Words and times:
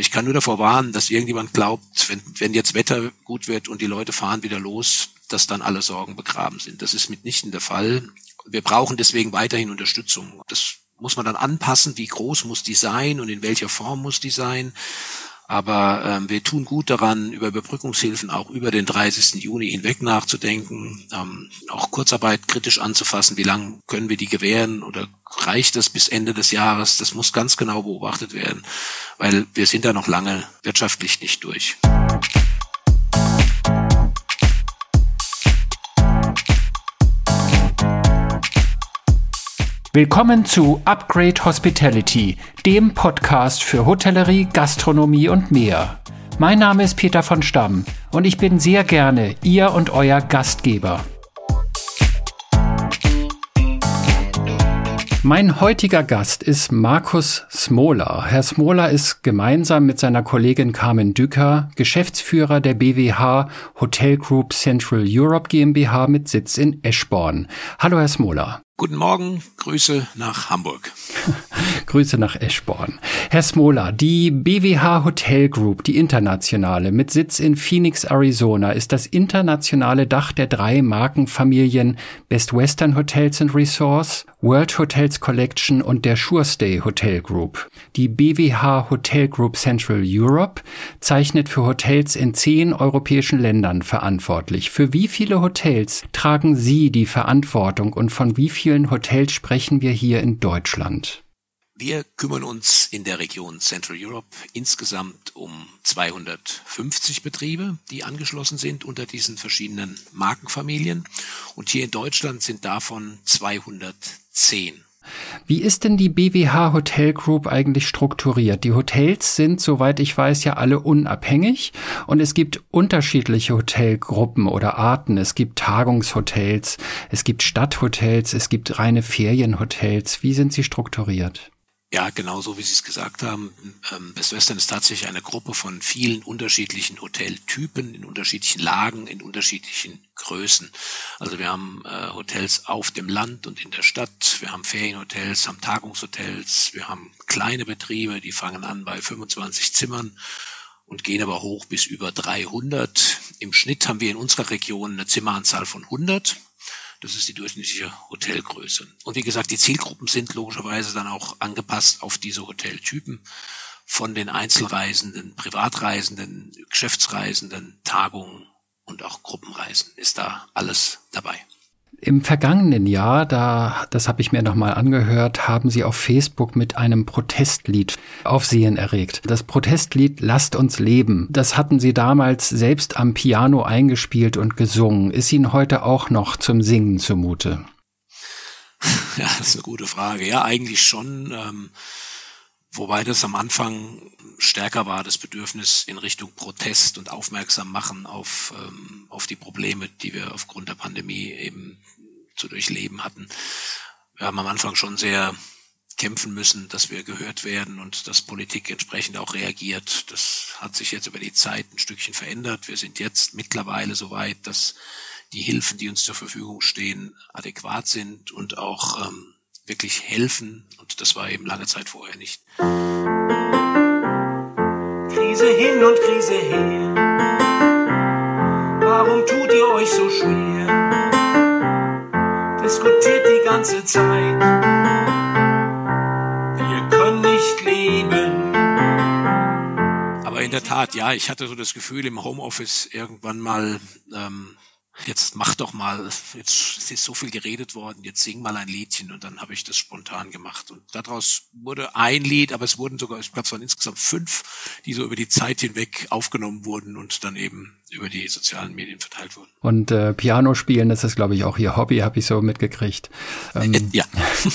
Ich 0.00 0.10
kann 0.10 0.24
nur 0.24 0.34
davor 0.34 0.58
warnen, 0.58 0.92
dass 0.92 1.10
irgendjemand 1.10 1.52
glaubt, 1.52 2.08
wenn, 2.08 2.22
wenn 2.38 2.54
jetzt 2.54 2.74
Wetter 2.74 3.12
gut 3.24 3.48
wird 3.48 3.68
und 3.68 3.82
die 3.82 3.86
Leute 3.86 4.12
fahren 4.12 4.42
wieder 4.42 4.58
los, 4.58 5.10
dass 5.28 5.46
dann 5.46 5.60
alle 5.60 5.82
Sorgen 5.82 6.16
begraben 6.16 6.58
sind. 6.58 6.80
Das 6.80 6.94
ist 6.94 7.10
mitnichten 7.10 7.50
der 7.50 7.60
Fall. 7.60 8.08
Wir 8.46 8.62
brauchen 8.62 8.96
deswegen 8.96 9.32
weiterhin 9.32 9.70
Unterstützung. 9.70 10.42
Das 10.48 10.76
muss 10.98 11.16
man 11.16 11.26
dann 11.26 11.36
anpassen, 11.36 11.98
wie 11.98 12.06
groß 12.06 12.46
muss 12.46 12.62
die 12.62 12.74
sein 12.74 13.20
und 13.20 13.28
in 13.28 13.42
welcher 13.42 13.68
Form 13.68 14.00
muss 14.00 14.20
die 14.20 14.30
sein. 14.30 14.72
Aber 15.46 16.04
ähm, 16.04 16.30
wir 16.30 16.44
tun 16.44 16.64
gut 16.64 16.90
daran, 16.90 17.32
über 17.32 17.48
Überbrückungshilfen 17.48 18.30
auch 18.30 18.50
über 18.50 18.70
den 18.70 18.86
30. 18.86 19.42
Juni 19.42 19.68
hinweg 19.68 20.00
nachzudenken, 20.00 21.06
ähm, 21.12 21.50
auch 21.68 21.90
Kurzarbeit 21.90 22.46
kritisch 22.46 22.78
anzufassen. 22.78 23.36
Wie 23.36 23.42
lange 23.42 23.80
können 23.86 24.08
wir 24.08 24.16
die 24.16 24.28
gewähren 24.28 24.82
oder 24.82 25.08
reicht 25.38 25.76
das 25.76 25.90
bis 25.90 26.08
Ende 26.08 26.34
des 26.34 26.50
Jahres? 26.50 26.96
Das 26.96 27.14
muss 27.14 27.32
ganz 27.32 27.56
genau 27.56 27.82
beobachtet 27.82 28.32
werden, 28.32 28.64
weil 29.18 29.46
wir 29.54 29.66
sind 29.66 29.84
da 29.84 29.92
noch 29.92 30.06
lange 30.06 30.44
wirtschaftlich 30.62 31.20
nicht 31.20 31.44
durch. 31.44 31.76
Willkommen 39.92 40.44
zu 40.44 40.80
Upgrade 40.84 41.44
Hospitality, 41.44 42.36
dem 42.64 42.94
Podcast 42.94 43.64
für 43.64 43.86
Hotellerie, 43.86 44.46
Gastronomie 44.52 45.28
und 45.28 45.50
mehr. 45.50 46.00
Mein 46.38 46.60
Name 46.60 46.84
ist 46.84 46.94
Peter 46.94 47.24
von 47.24 47.42
Stamm 47.42 47.84
und 48.12 48.24
ich 48.24 48.38
bin 48.38 48.60
sehr 48.60 48.84
gerne 48.84 49.34
Ihr 49.42 49.72
und 49.72 49.90
euer 49.90 50.20
Gastgeber. 50.20 51.04
Mein 55.22 55.60
heutiger 55.60 56.02
Gast 56.02 56.42
ist 56.42 56.72
Markus 56.72 57.44
Smola. 57.50 58.24
Herr 58.24 58.42
Smola 58.42 58.86
ist 58.86 59.22
gemeinsam 59.22 59.84
mit 59.84 59.98
seiner 59.98 60.22
Kollegin 60.22 60.72
Carmen 60.72 61.12
Dücker 61.12 61.68
Geschäftsführer 61.76 62.62
der 62.62 62.72
BWH 62.72 63.50
Hotel 63.78 64.16
Group 64.16 64.54
Central 64.54 65.04
Europe 65.06 65.50
GmbH 65.50 66.06
mit 66.06 66.28
Sitz 66.28 66.56
in 66.56 66.82
Eschborn. 66.82 67.48
Hallo, 67.78 67.98
Herr 67.98 68.08
Smola. 68.08 68.62
Guten 68.78 68.96
Morgen, 68.96 69.42
Grüße 69.58 70.06
nach 70.14 70.48
Hamburg. 70.48 70.90
Grüße 71.84 72.16
nach 72.16 72.36
Eschborn. 72.36 72.98
Herr 73.28 73.42
Smola, 73.42 73.92
die 73.92 74.30
BWH 74.30 75.04
Hotel 75.04 75.50
Group, 75.50 75.84
die 75.84 75.98
internationale, 75.98 76.92
mit 76.92 77.10
Sitz 77.10 77.40
in 77.40 77.56
Phoenix, 77.56 78.04
Arizona, 78.04 78.72
ist 78.72 78.92
das 78.92 79.04
internationale 79.04 80.06
Dach 80.06 80.32
der 80.32 80.46
drei 80.46 80.80
Markenfamilien 80.80 81.98
Best 82.30 82.54
Western 82.54 82.96
Hotels 82.96 83.42
and 83.42 83.54
Resorts, 83.54 84.24
World 84.42 84.78
Hotels 84.78 85.20
Collection 85.20 85.82
und 85.82 86.04
der 86.04 86.16
Surestay 86.16 86.80
Hotel 86.80 87.20
Group. 87.20 87.68
Die 87.96 88.08
BWH 88.08 88.88
Hotel 88.90 89.28
Group 89.28 89.56
Central 89.56 90.02
Europe 90.04 90.62
zeichnet 91.00 91.48
für 91.48 91.66
Hotels 91.66 92.16
in 92.16 92.34
zehn 92.34 92.72
europäischen 92.72 93.38
Ländern 93.38 93.82
verantwortlich. 93.82 94.70
Für 94.70 94.92
wie 94.92 95.06
viele 95.06 95.40
Hotels 95.40 96.02
tragen 96.12 96.56
Sie 96.56 96.90
die 96.90 97.06
Verantwortung 97.06 97.92
und 97.92 98.10
von 98.10 98.36
wie 98.36 98.48
vielen 98.48 98.70
vielen 98.70 98.90
Hotels 98.90 99.32
sprechen 99.32 99.82
wir 99.82 99.90
hier 99.90 100.20
in 100.20 100.38
Deutschland? 100.38 101.24
Wir 101.80 102.04
kümmern 102.18 102.44
uns 102.44 102.88
in 102.90 103.04
der 103.04 103.20
Region 103.20 103.58
Central 103.58 103.96
Europe 103.98 104.26
insgesamt 104.52 105.34
um 105.34 105.50
250 105.84 107.22
Betriebe, 107.22 107.78
die 107.90 108.04
angeschlossen 108.04 108.58
sind 108.58 108.84
unter 108.84 109.06
diesen 109.06 109.38
verschiedenen 109.38 109.98
Markenfamilien. 110.12 111.04
Und 111.56 111.70
hier 111.70 111.84
in 111.84 111.90
Deutschland 111.90 112.42
sind 112.42 112.66
davon 112.66 113.18
210. 113.24 114.84
Wie 115.46 115.62
ist 115.62 115.84
denn 115.84 115.96
die 115.96 116.10
BWH 116.10 116.74
Hotel 116.74 117.14
Group 117.14 117.46
eigentlich 117.46 117.88
strukturiert? 117.88 118.62
Die 118.64 118.72
Hotels 118.72 119.34
sind, 119.34 119.62
soweit 119.62 120.00
ich 120.00 120.14
weiß, 120.14 120.44
ja 120.44 120.58
alle 120.58 120.80
unabhängig 120.80 121.72
und 122.06 122.20
es 122.20 122.34
gibt 122.34 122.62
unterschiedliche 122.70 123.54
Hotelgruppen 123.54 124.48
oder 124.48 124.76
Arten. 124.76 125.16
Es 125.16 125.34
gibt 125.34 125.58
Tagungshotels, 125.58 126.76
es 127.08 127.24
gibt 127.24 127.42
Stadthotels, 127.42 128.34
es 128.34 128.50
gibt 128.50 128.78
reine 128.78 129.02
Ferienhotels. 129.02 130.22
Wie 130.22 130.34
sind 130.34 130.52
sie 130.52 130.62
strukturiert? 130.62 131.50
Ja, 131.92 132.10
genau 132.10 132.40
so 132.40 132.56
wie 132.56 132.62
Sie 132.62 132.72
es 132.72 132.84
gesagt 132.84 133.24
haben. 133.24 133.52
Ähm, 133.90 134.14
Best 134.14 134.32
Western 134.32 134.58
ist 134.58 134.68
tatsächlich 134.68 135.08
eine 135.08 135.22
Gruppe 135.22 135.54
von 135.54 135.82
vielen 135.82 136.22
unterschiedlichen 136.22 137.00
Hoteltypen 137.00 137.96
in 137.96 138.04
unterschiedlichen 138.04 138.60
Lagen, 138.60 139.08
in 139.08 139.20
unterschiedlichen 139.20 139.98
Größen. 140.14 140.70
Also 141.18 141.40
wir 141.40 141.48
haben 141.48 141.82
äh, 141.84 142.10
Hotels 142.10 142.66
auf 142.66 142.92
dem 142.92 143.08
Land 143.08 143.48
und 143.48 143.64
in 143.64 143.72
der 143.72 143.82
Stadt, 143.82 144.36
wir 144.38 144.52
haben 144.52 144.62
Ferienhotels, 144.62 145.48
haben 145.48 145.60
Tagungshotels, 145.60 146.70
wir 146.74 146.88
haben 146.88 147.10
kleine 147.26 147.64
Betriebe, 147.64 148.20
die 148.20 148.30
fangen 148.30 148.62
an 148.62 148.84
bei 148.84 149.02
25 149.02 149.74
Zimmern 149.74 150.16
und 150.86 151.02
gehen 151.02 151.22
aber 151.24 151.42
hoch 151.42 151.64
bis 151.64 151.86
über 151.86 152.12
300. 152.12 153.18
Im 153.40 153.52
Schnitt 153.52 153.88
haben 153.88 153.98
wir 153.98 154.12
in 154.12 154.16
unserer 154.16 154.50
Region 154.50 154.92
eine 154.92 155.06
Zimmeranzahl 155.06 155.66
von 155.66 155.82
100 155.82 156.36
das 157.00 157.14
ist 157.14 157.28
die 157.28 157.34
durchschnittliche 157.34 157.92
Hotelgröße. 158.10 158.86
Und 159.04 159.16
wie 159.16 159.22
gesagt, 159.22 159.50
die 159.50 159.58
Zielgruppen 159.58 160.06
sind 160.06 160.34
logischerweise 160.34 160.92
dann 160.94 161.06
auch 161.06 161.36
angepasst 161.40 162.02
auf 162.02 162.18
diese 162.18 162.46
Hoteltypen 162.46 163.22
von 163.86 164.14
den 164.14 164.28
Einzelreisenden, 164.28 165.34
Privatreisenden, 165.34 166.52
Geschäftsreisenden, 166.68 167.80
Tagungen 167.84 168.46
und 168.84 169.02
auch 169.02 169.22
Gruppenreisen 169.22 169.92
ist 169.96 170.18
da 170.18 170.48
alles 170.54 171.00
dabei. 171.12 171.44
Im 172.02 172.22
vergangenen 172.22 172.86
Jahr, 172.86 173.26
da, 173.26 173.86
das 173.90 174.08
habe 174.08 174.22
ich 174.22 174.32
mir 174.32 174.42
nochmal 174.42 174.72
angehört, 174.72 175.48
haben 175.48 175.68
Sie 175.68 175.84
auf 175.84 175.96
Facebook 175.96 176.56
mit 176.56 176.76
einem 176.76 177.04
Protestlied 177.04 177.98
Aufsehen 178.24 178.76
erregt. 178.78 179.20
Das 179.26 179.42
Protestlied 179.42 180.20
Lasst 180.20 180.56
uns 180.56 180.78
leben. 180.78 181.28
Das 181.30 181.58
hatten 181.58 181.78
Sie 181.78 181.92
damals 181.92 182.48
selbst 182.48 182.96
am 182.96 183.12
Piano 183.12 183.62
eingespielt 183.62 184.38
und 184.38 184.56
gesungen. 184.56 185.10
Ist 185.10 185.30
Ihnen 185.32 185.52
heute 185.52 185.82
auch 185.82 186.08
noch 186.08 186.38
zum 186.38 186.62
Singen 186.62 186.98
zumute? 186.98 187.64
Ja, 189.16 189.28
das 189.38 189.48
ist 189.48 189.56
eine 189.56 189.62
gute 189.62 189.86
Frage. 189.86 190.26
Ja, 190.26 190.42
eigentlich 190.42 190.82
schon. 190.82 191.32
Ähm, 191.32 191.70
wobei 192.72 193.04
das 193.04 193.24
am 193.24 193.34
Anfang 193.34 194.00
stärker 194.38 194.86
war, 194.86 195.04
das 195.04 195.18
Bedürfnis 195.18 195.84
in 195.86 195.98
Richtung 195.98 196.32
Protest 196.34 196.96
und 196.96 197.10
aufmerksam 197.10 197.70
machen 197.70 198.06
auf, 198.06 198.54
ähm, 198.56 199.06
auf 199.10 199.26
die 199.26 199.36
Probleme, 199.36 199.88
die 199.88 200.14
wir 200.14 200.32
aufgrund 200.32 200.68
der 200.68 200.74
Pandemie 200.74 201.30
eben 201.32 201.78
zu 202.40 202.48
durchleben 202.48 203.04
hatten. 203.04 203.28
Wir 204.16 204.26
haben 204.26 204.38
am 204.38 204.46
Anfang 204.46 204.74
schon 204.74 204.96
sehr 204.96 205.34
kämpfen 205.98 206.32
müssen, 206.32 206.68
dass 206.68 206.90
wir 206.90 207.02
gehört 207.02 207.44
werden 207.44 207.78
und 207.78 208.08
dass 208.08 208.22
Politik 208.22 208.70
entsprechend 208.70 209.18
auch 209.18 209.34
reagiert. 209.34 210.10
Das 210.10 210.54
hat 210.58 210.74
sich 210.74 210.92
jetzt 210.92 211.06
über 211.06 211.18
die 211.18 211.34
Zeit 211.34 211.66
ein 211.72 211.78
Stückchen 211.78 212.14
verändert. 212.14 212.68
Wir 212.68 212.78
sind 212.78 212.98
jetzt 212.98 213.34
mittlerweile 213.34 213.94
so 213.94 214.10
weit, 214.10 214.38
dass 214.44 214.76
die 215.34 215.42
Hilfen, 215.42 215.76
die 215.76 215.90
uns 215.90 216.02
zur 216.02 216.14
Verfügung 216.14 216.62
stehen, 216.62 217.14
adäquat 217.34 217.86
sind 217.86 218.32
und 218.32 218.56
auch 218.56 219.06
ähm, 219.06 219.34
wirklich 219.66 220.02
helfen. 220.02 220.66
Und 220.78 221.02
das 221.02 221.14
war 221.16 221.30
eben 221.30 221.44
lange 221.44 221.66
Zeit 221.66 221.90
vorher 221.90 222.16
nicht. 222.16 222.42
Krise 225.14 225.50
hin 225.50 225.84
und 225.84 226.00
Krise 226.00 226.34
her. 226.34 226.94
Warum 228.80 229.26
tut 229.26 229.52
ihr 229.52 229.68
euch 229.68 229.90
so 229.90 230.08
schwer? 230.08 230.59
Diskutiert 232.70 233.26
die 233.26 233.44
ganze 233.44 233.84
Zeit. 233.84 234.40
Wir 236.56 236.88
können 236.88 237.20
nicht 237.20 237.64
leben. 237.64 238.54
Aber 240.24 240.40
in 240.40 240.52
der 240.52 240.62
Tat, 240.62 240.94
ja, 240.94 241.12
ich 241.12 241.30
hatte 241.30 241.48
so 241.48 241.56
das 241.56 241.74
Gefühl 241.74 242.06
im 242.06 242.22
Homeoffice 242.22 242.86
irgendwann 242.86 243.40
mal, 243.40 243.80
ähm, 244.14 244.56
jetzt 245.06 245.36
mach 245.36 245.54
doch 245.54 245.72
mal, 245.72 246.08
jetzt 246.34 246.90
ist 246.90 247.04
so 247.04 247.14
viel 247.14 247.30
geredet 247.30 247.74
worden, 247.74 248.02
jetzt 248.02 248.22
sing 248.22 248.42
mal 248.42 248.56
ein 248.56 248.68
Liedchen 248.68 249.12
und 249.12 249.24
dann 249.24 249.40
habe 249.40 249.52
ich 249.52 249.64
das 249.64 249.76
spontan 249.76 250.30
gemacht. 250.30 250.70
Und 250.70 250.82
daraus 250.92 251.48
wurde 251.52 251.96
ein 251.96 252.22
Lied, 252.22 252.52
aber 252.52 252.64
es 252.64 252.78
wurden 252.78 252.98
sogar, 252.98 253.18
ich 253.18 253.32
glaube 253.32 253.46
es 253.46 253.52
waren 253.52 253.62
insgesamt 253.62 253.98
fünf, 253.98 254.80
die 254.84 254.92
so 254.92 255.04
über 255.04 255.16
die 255.16 255.28
Zeit 255.28 255.60
hinweg 255.60 256.06
aufgenommen 256.10 256.64
wurden 256.64 256.96
und 256.96 257.24
dann 257.24 257.36
eben 257.36 257.76
über 257.90 258.08
die 258.08 258.28
sozialen 258.28 258.74
Medien 258.74 259.00
verteilt 259.00 259.36
wurden. 259.36 259.50
Und 259.60 259.90
äh, 259.90 260.14
Piano 260.14 260.54
spielen, 260.54 260.88
das 260.88 261.02
ist, 261.02 261.16
glaube 261.16 261.34
ich, 261.34 261.44
auch 261.44 261.58
Ihr 261.58 261.76
Hobby, 261.76 261.98
habe 261.98 262.20
ich 262.20 262.26
so 262.26 262.40
mitgekriegt. 262.40 263.10
Ähm, 263.54 263.74
äh, 263.74 263.82
ja. 263.92 264.04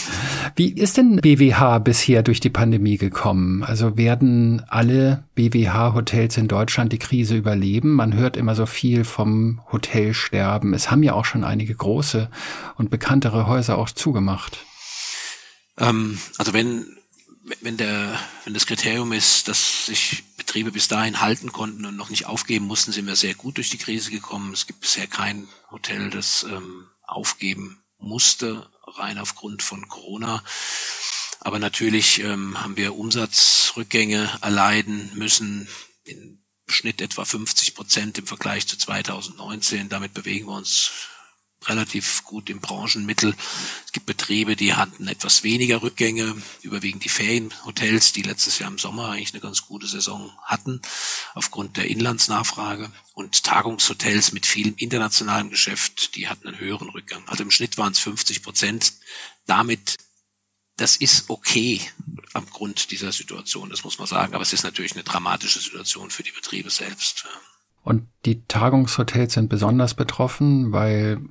wie 0.55 0.71
ist 0.71 0.97
denn 0.97 1.17
BWH 1.17 1.79
bisher 1.79 2.23
durch 2.23 2.39
die 2.39 2.49
Pandemie 2.49 2.97
gekommen? 2.97 3.63
Also 3.63 3.97
werden 3.97 4.63
alle 4.67 5.24
BWH-Hotels 5.35 6.37
in 6.37 6.47
Deutschland 6.47 6.91
die 6.91 6.99
Krise 6.99 7.35
überleben? 7.35 7.93
Man 7.93 8.13
hört 8.13 8.37
immer 8.37 8.55
so 8.55 8.65
viel 8.65 9.03
vom 9.03 9.61
Hotelsterben. 9.71 10.73
Es 10.73 10.89
haben 10.89 11.03
ja 11.03 11.13
auch 11.13 11.25
schon 11.25 11.43
einige 11.43 11.75
große 11.75 12.29
und 12.75 12.89
bekanntere 12.89 13.47
Häuser 13.47 13.77
auch 13.77 13.89
zugemacht. 13.89 14.65
Ähm, 15.77 16.17
also 16.37 16.53
wenn 16.53 16.85
wenn 17.61 17.77
der, 17.77 18.19
wenn 18.43 18.53
das 18.53 18.65
Kriterium 18.65 19.11
ist, 19.11 19.47
dass 19.47 19.85
sich 19.85 20.23
Betriebe 20.37 20.71
bis 20.71 20.87
dahin 20.87 21.21
halten 21.21 21.51
konnten 21.51 21.85
und 21.85 21.95
noch 21.95 22.09
nicht 22.09 22.25
aufgeben 22.25 22.65
mussten, 22.65 22.91
sind 22.91 23.05
wir 23.05 23.15
sehr 23.15 23.35
gut 23.35 23.57
durch 23.57 23.69
die 23.69 23.77
Krise 23.77 24.09
gekommen. 24.09 24.53
Es 24.53 24.65
gibt 24.65 24.81
bisher 24.81 25.05
kein 25.05 25.47
Hotel, 25.69 26.09
das 26.09 26.43
ähm, 26.43 26.87
aufgeben 27.03 27.77
musste, 27.99 28.67
rein 28.83 29.19
aufgrund 29.19 29.61
von 29.61 29.87
Corona. 29.87 30.43
Aber 31.45 31.59
natürlich 31.59 32.21
ähm, 32.21 32.59
haben 32.59 32.75
wir 32.75 32.95
Umsatzrückgänge 32.95 34.39
erleiden 34.41 35.11
müssen, 35.13 35.69
in 36.03 36.43
Schnitt 36.67 37.01
etwa 37.01 37.23
50 37.23 37.75
Prozent 37.75 38.17
im 38.17 38.25
Vergleich 38.25 38.65
zu 38.65 38.79
2019. 38.79 39.87
Damit 39.87 40.15
bewegen 40.15 40.47
wir 40.47 40.55
uns 40.55 40.89
relativ 41.65 42.23
gut 42.23 42.49
im 42.49 42.61
Branchenmittel. 42.61 43.35
Es 43.85 43.91
gibt 43.91 44.07
Betriebe, 44.07 44.55
die 44.55 44.73
hatten 44.73 45.07
etwas 45.07 45.43
weniger 45.43 45.83
Rückgänge, 45.83 46.35
überwiegend 46.63 47.05
die 47.05 47.09
Ferienhotels, 47.09 48.11
die 48.11 48.23
letztes 48.23 48.57
Jahr 48.57 48.71
im 48.71 48.79
Sommer 48.79 49.09
eigentlich 49.09 49.33
eine 49.33 49.41
ganz 49.41 49.67
gute 49.67 49.85
Saison 49.85 50.35
hatten, 50.41 50.81
aufgrund 51.35 51.77
der 51.77 51.91
Inlandsnachfrage. 51.91 52.91
Und 53.13 53.43
Tagungshotels 53.43 54.31
mit 54.31 54.47
vielem 54.47 54.73
internationalem 54.77 55.51
Geschäft, 55.51 56.15
die 56.15 56.27
hatten 56.27 56.47
einen 56.47 56.57
höheren 56.57 56.89
Rückgang. 56.89 57.21
Also 57.27 57.43
im 57.43 57.51
Schnitt 57.51 57.77
waren 57.77 57.93
es 57.93 57.99
50 57.99 58.41
Prozent. 58.41 58.93
Damit 59.45 59.95
das 60.77 60.97
ist 60.97 61.29
okay 61.29 61.81
aufgrund 62.33 62.91
dieser 62.91 63.11
Situation, 63.11 63.69
das 63.69 63.83
muss 63.83 63.97
man 63.97 64.07
sagen. 64.07 64.33
Aber 64.33 64.43
es 64.43 64.53
ist 64.53 64.63
natürlich 64.63 64.93
eine 64.93 65.03
dramatische 65.03 65.59
Situation 65.59 66.09
für 66.09 66.23
die 66.23 66.31
Betriebe 66.31 66.69
selbst. 66.69 67.25
Und 67.83 68.07
die 68.25 68.41
Tagungshotels 68.47 69.33
sind 69.33 69.47
besonders 69.47 69.93
betroffen, 69.93 70.71
weil 70.71 71.21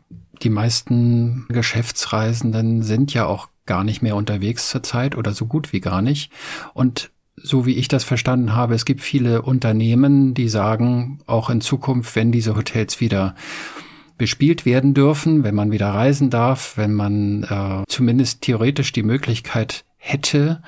die 0.43 0.51
meisten 0.51 1.47
Geschäftsreisenden 1.49 2.83
sind 2.83 3.13
ja 3.13 3.27
auch 3.27 3.49
gar 3.67 3.85
nicht 3.85 4.03
mehr 4.03 4.17
unterwegs 4.17 4.69
zurzeit 4.69 5.17
oder 5.17 5.33
so 5.33 5.47
gut 5.47 5.73
wie 5.73 5.81
gar 5.81 6.01
nicht. 6.01 6.31
Und 6.73 7.11
so 7.37 7.67
wie 7.67 7.75
ich 7.75 7.89
das 7.89 8.05
verstanden 8.05 8.55
habe, 8.55 8.75
es 8.75 8.85
gibt 8.85 9.01
viele 9.01 9.43
Unternehmen, 9.43 10.35
die 10.35 10.49
sagen, 10.49 11.21
auch 11.27 11.51
in 11.51 11.61
Zukunft, 11.61 12.15
wenn 12.15 12.31
diese 12.31 12.57
Hotels 12.57 13.01
wieder 13.01 13.35
bespielt 14.17 14.65
werden 14.65 14.95
dürfen, 14.95 15.45
wenn 15.45 15.55
man 15.55 15.71
wieder 15.71 15.89
reisen 15.89 16.31
darf, 16.31 16.77
wenn 16.77 16.95
man 16.95 17.45
äh, 17.45 17.85
zumindest 17.89 18.43
theoretisch 18.43 18.93
die 18.93 19.03
Möglichkeit 19.03 19.85
hätte, 19.97 20.63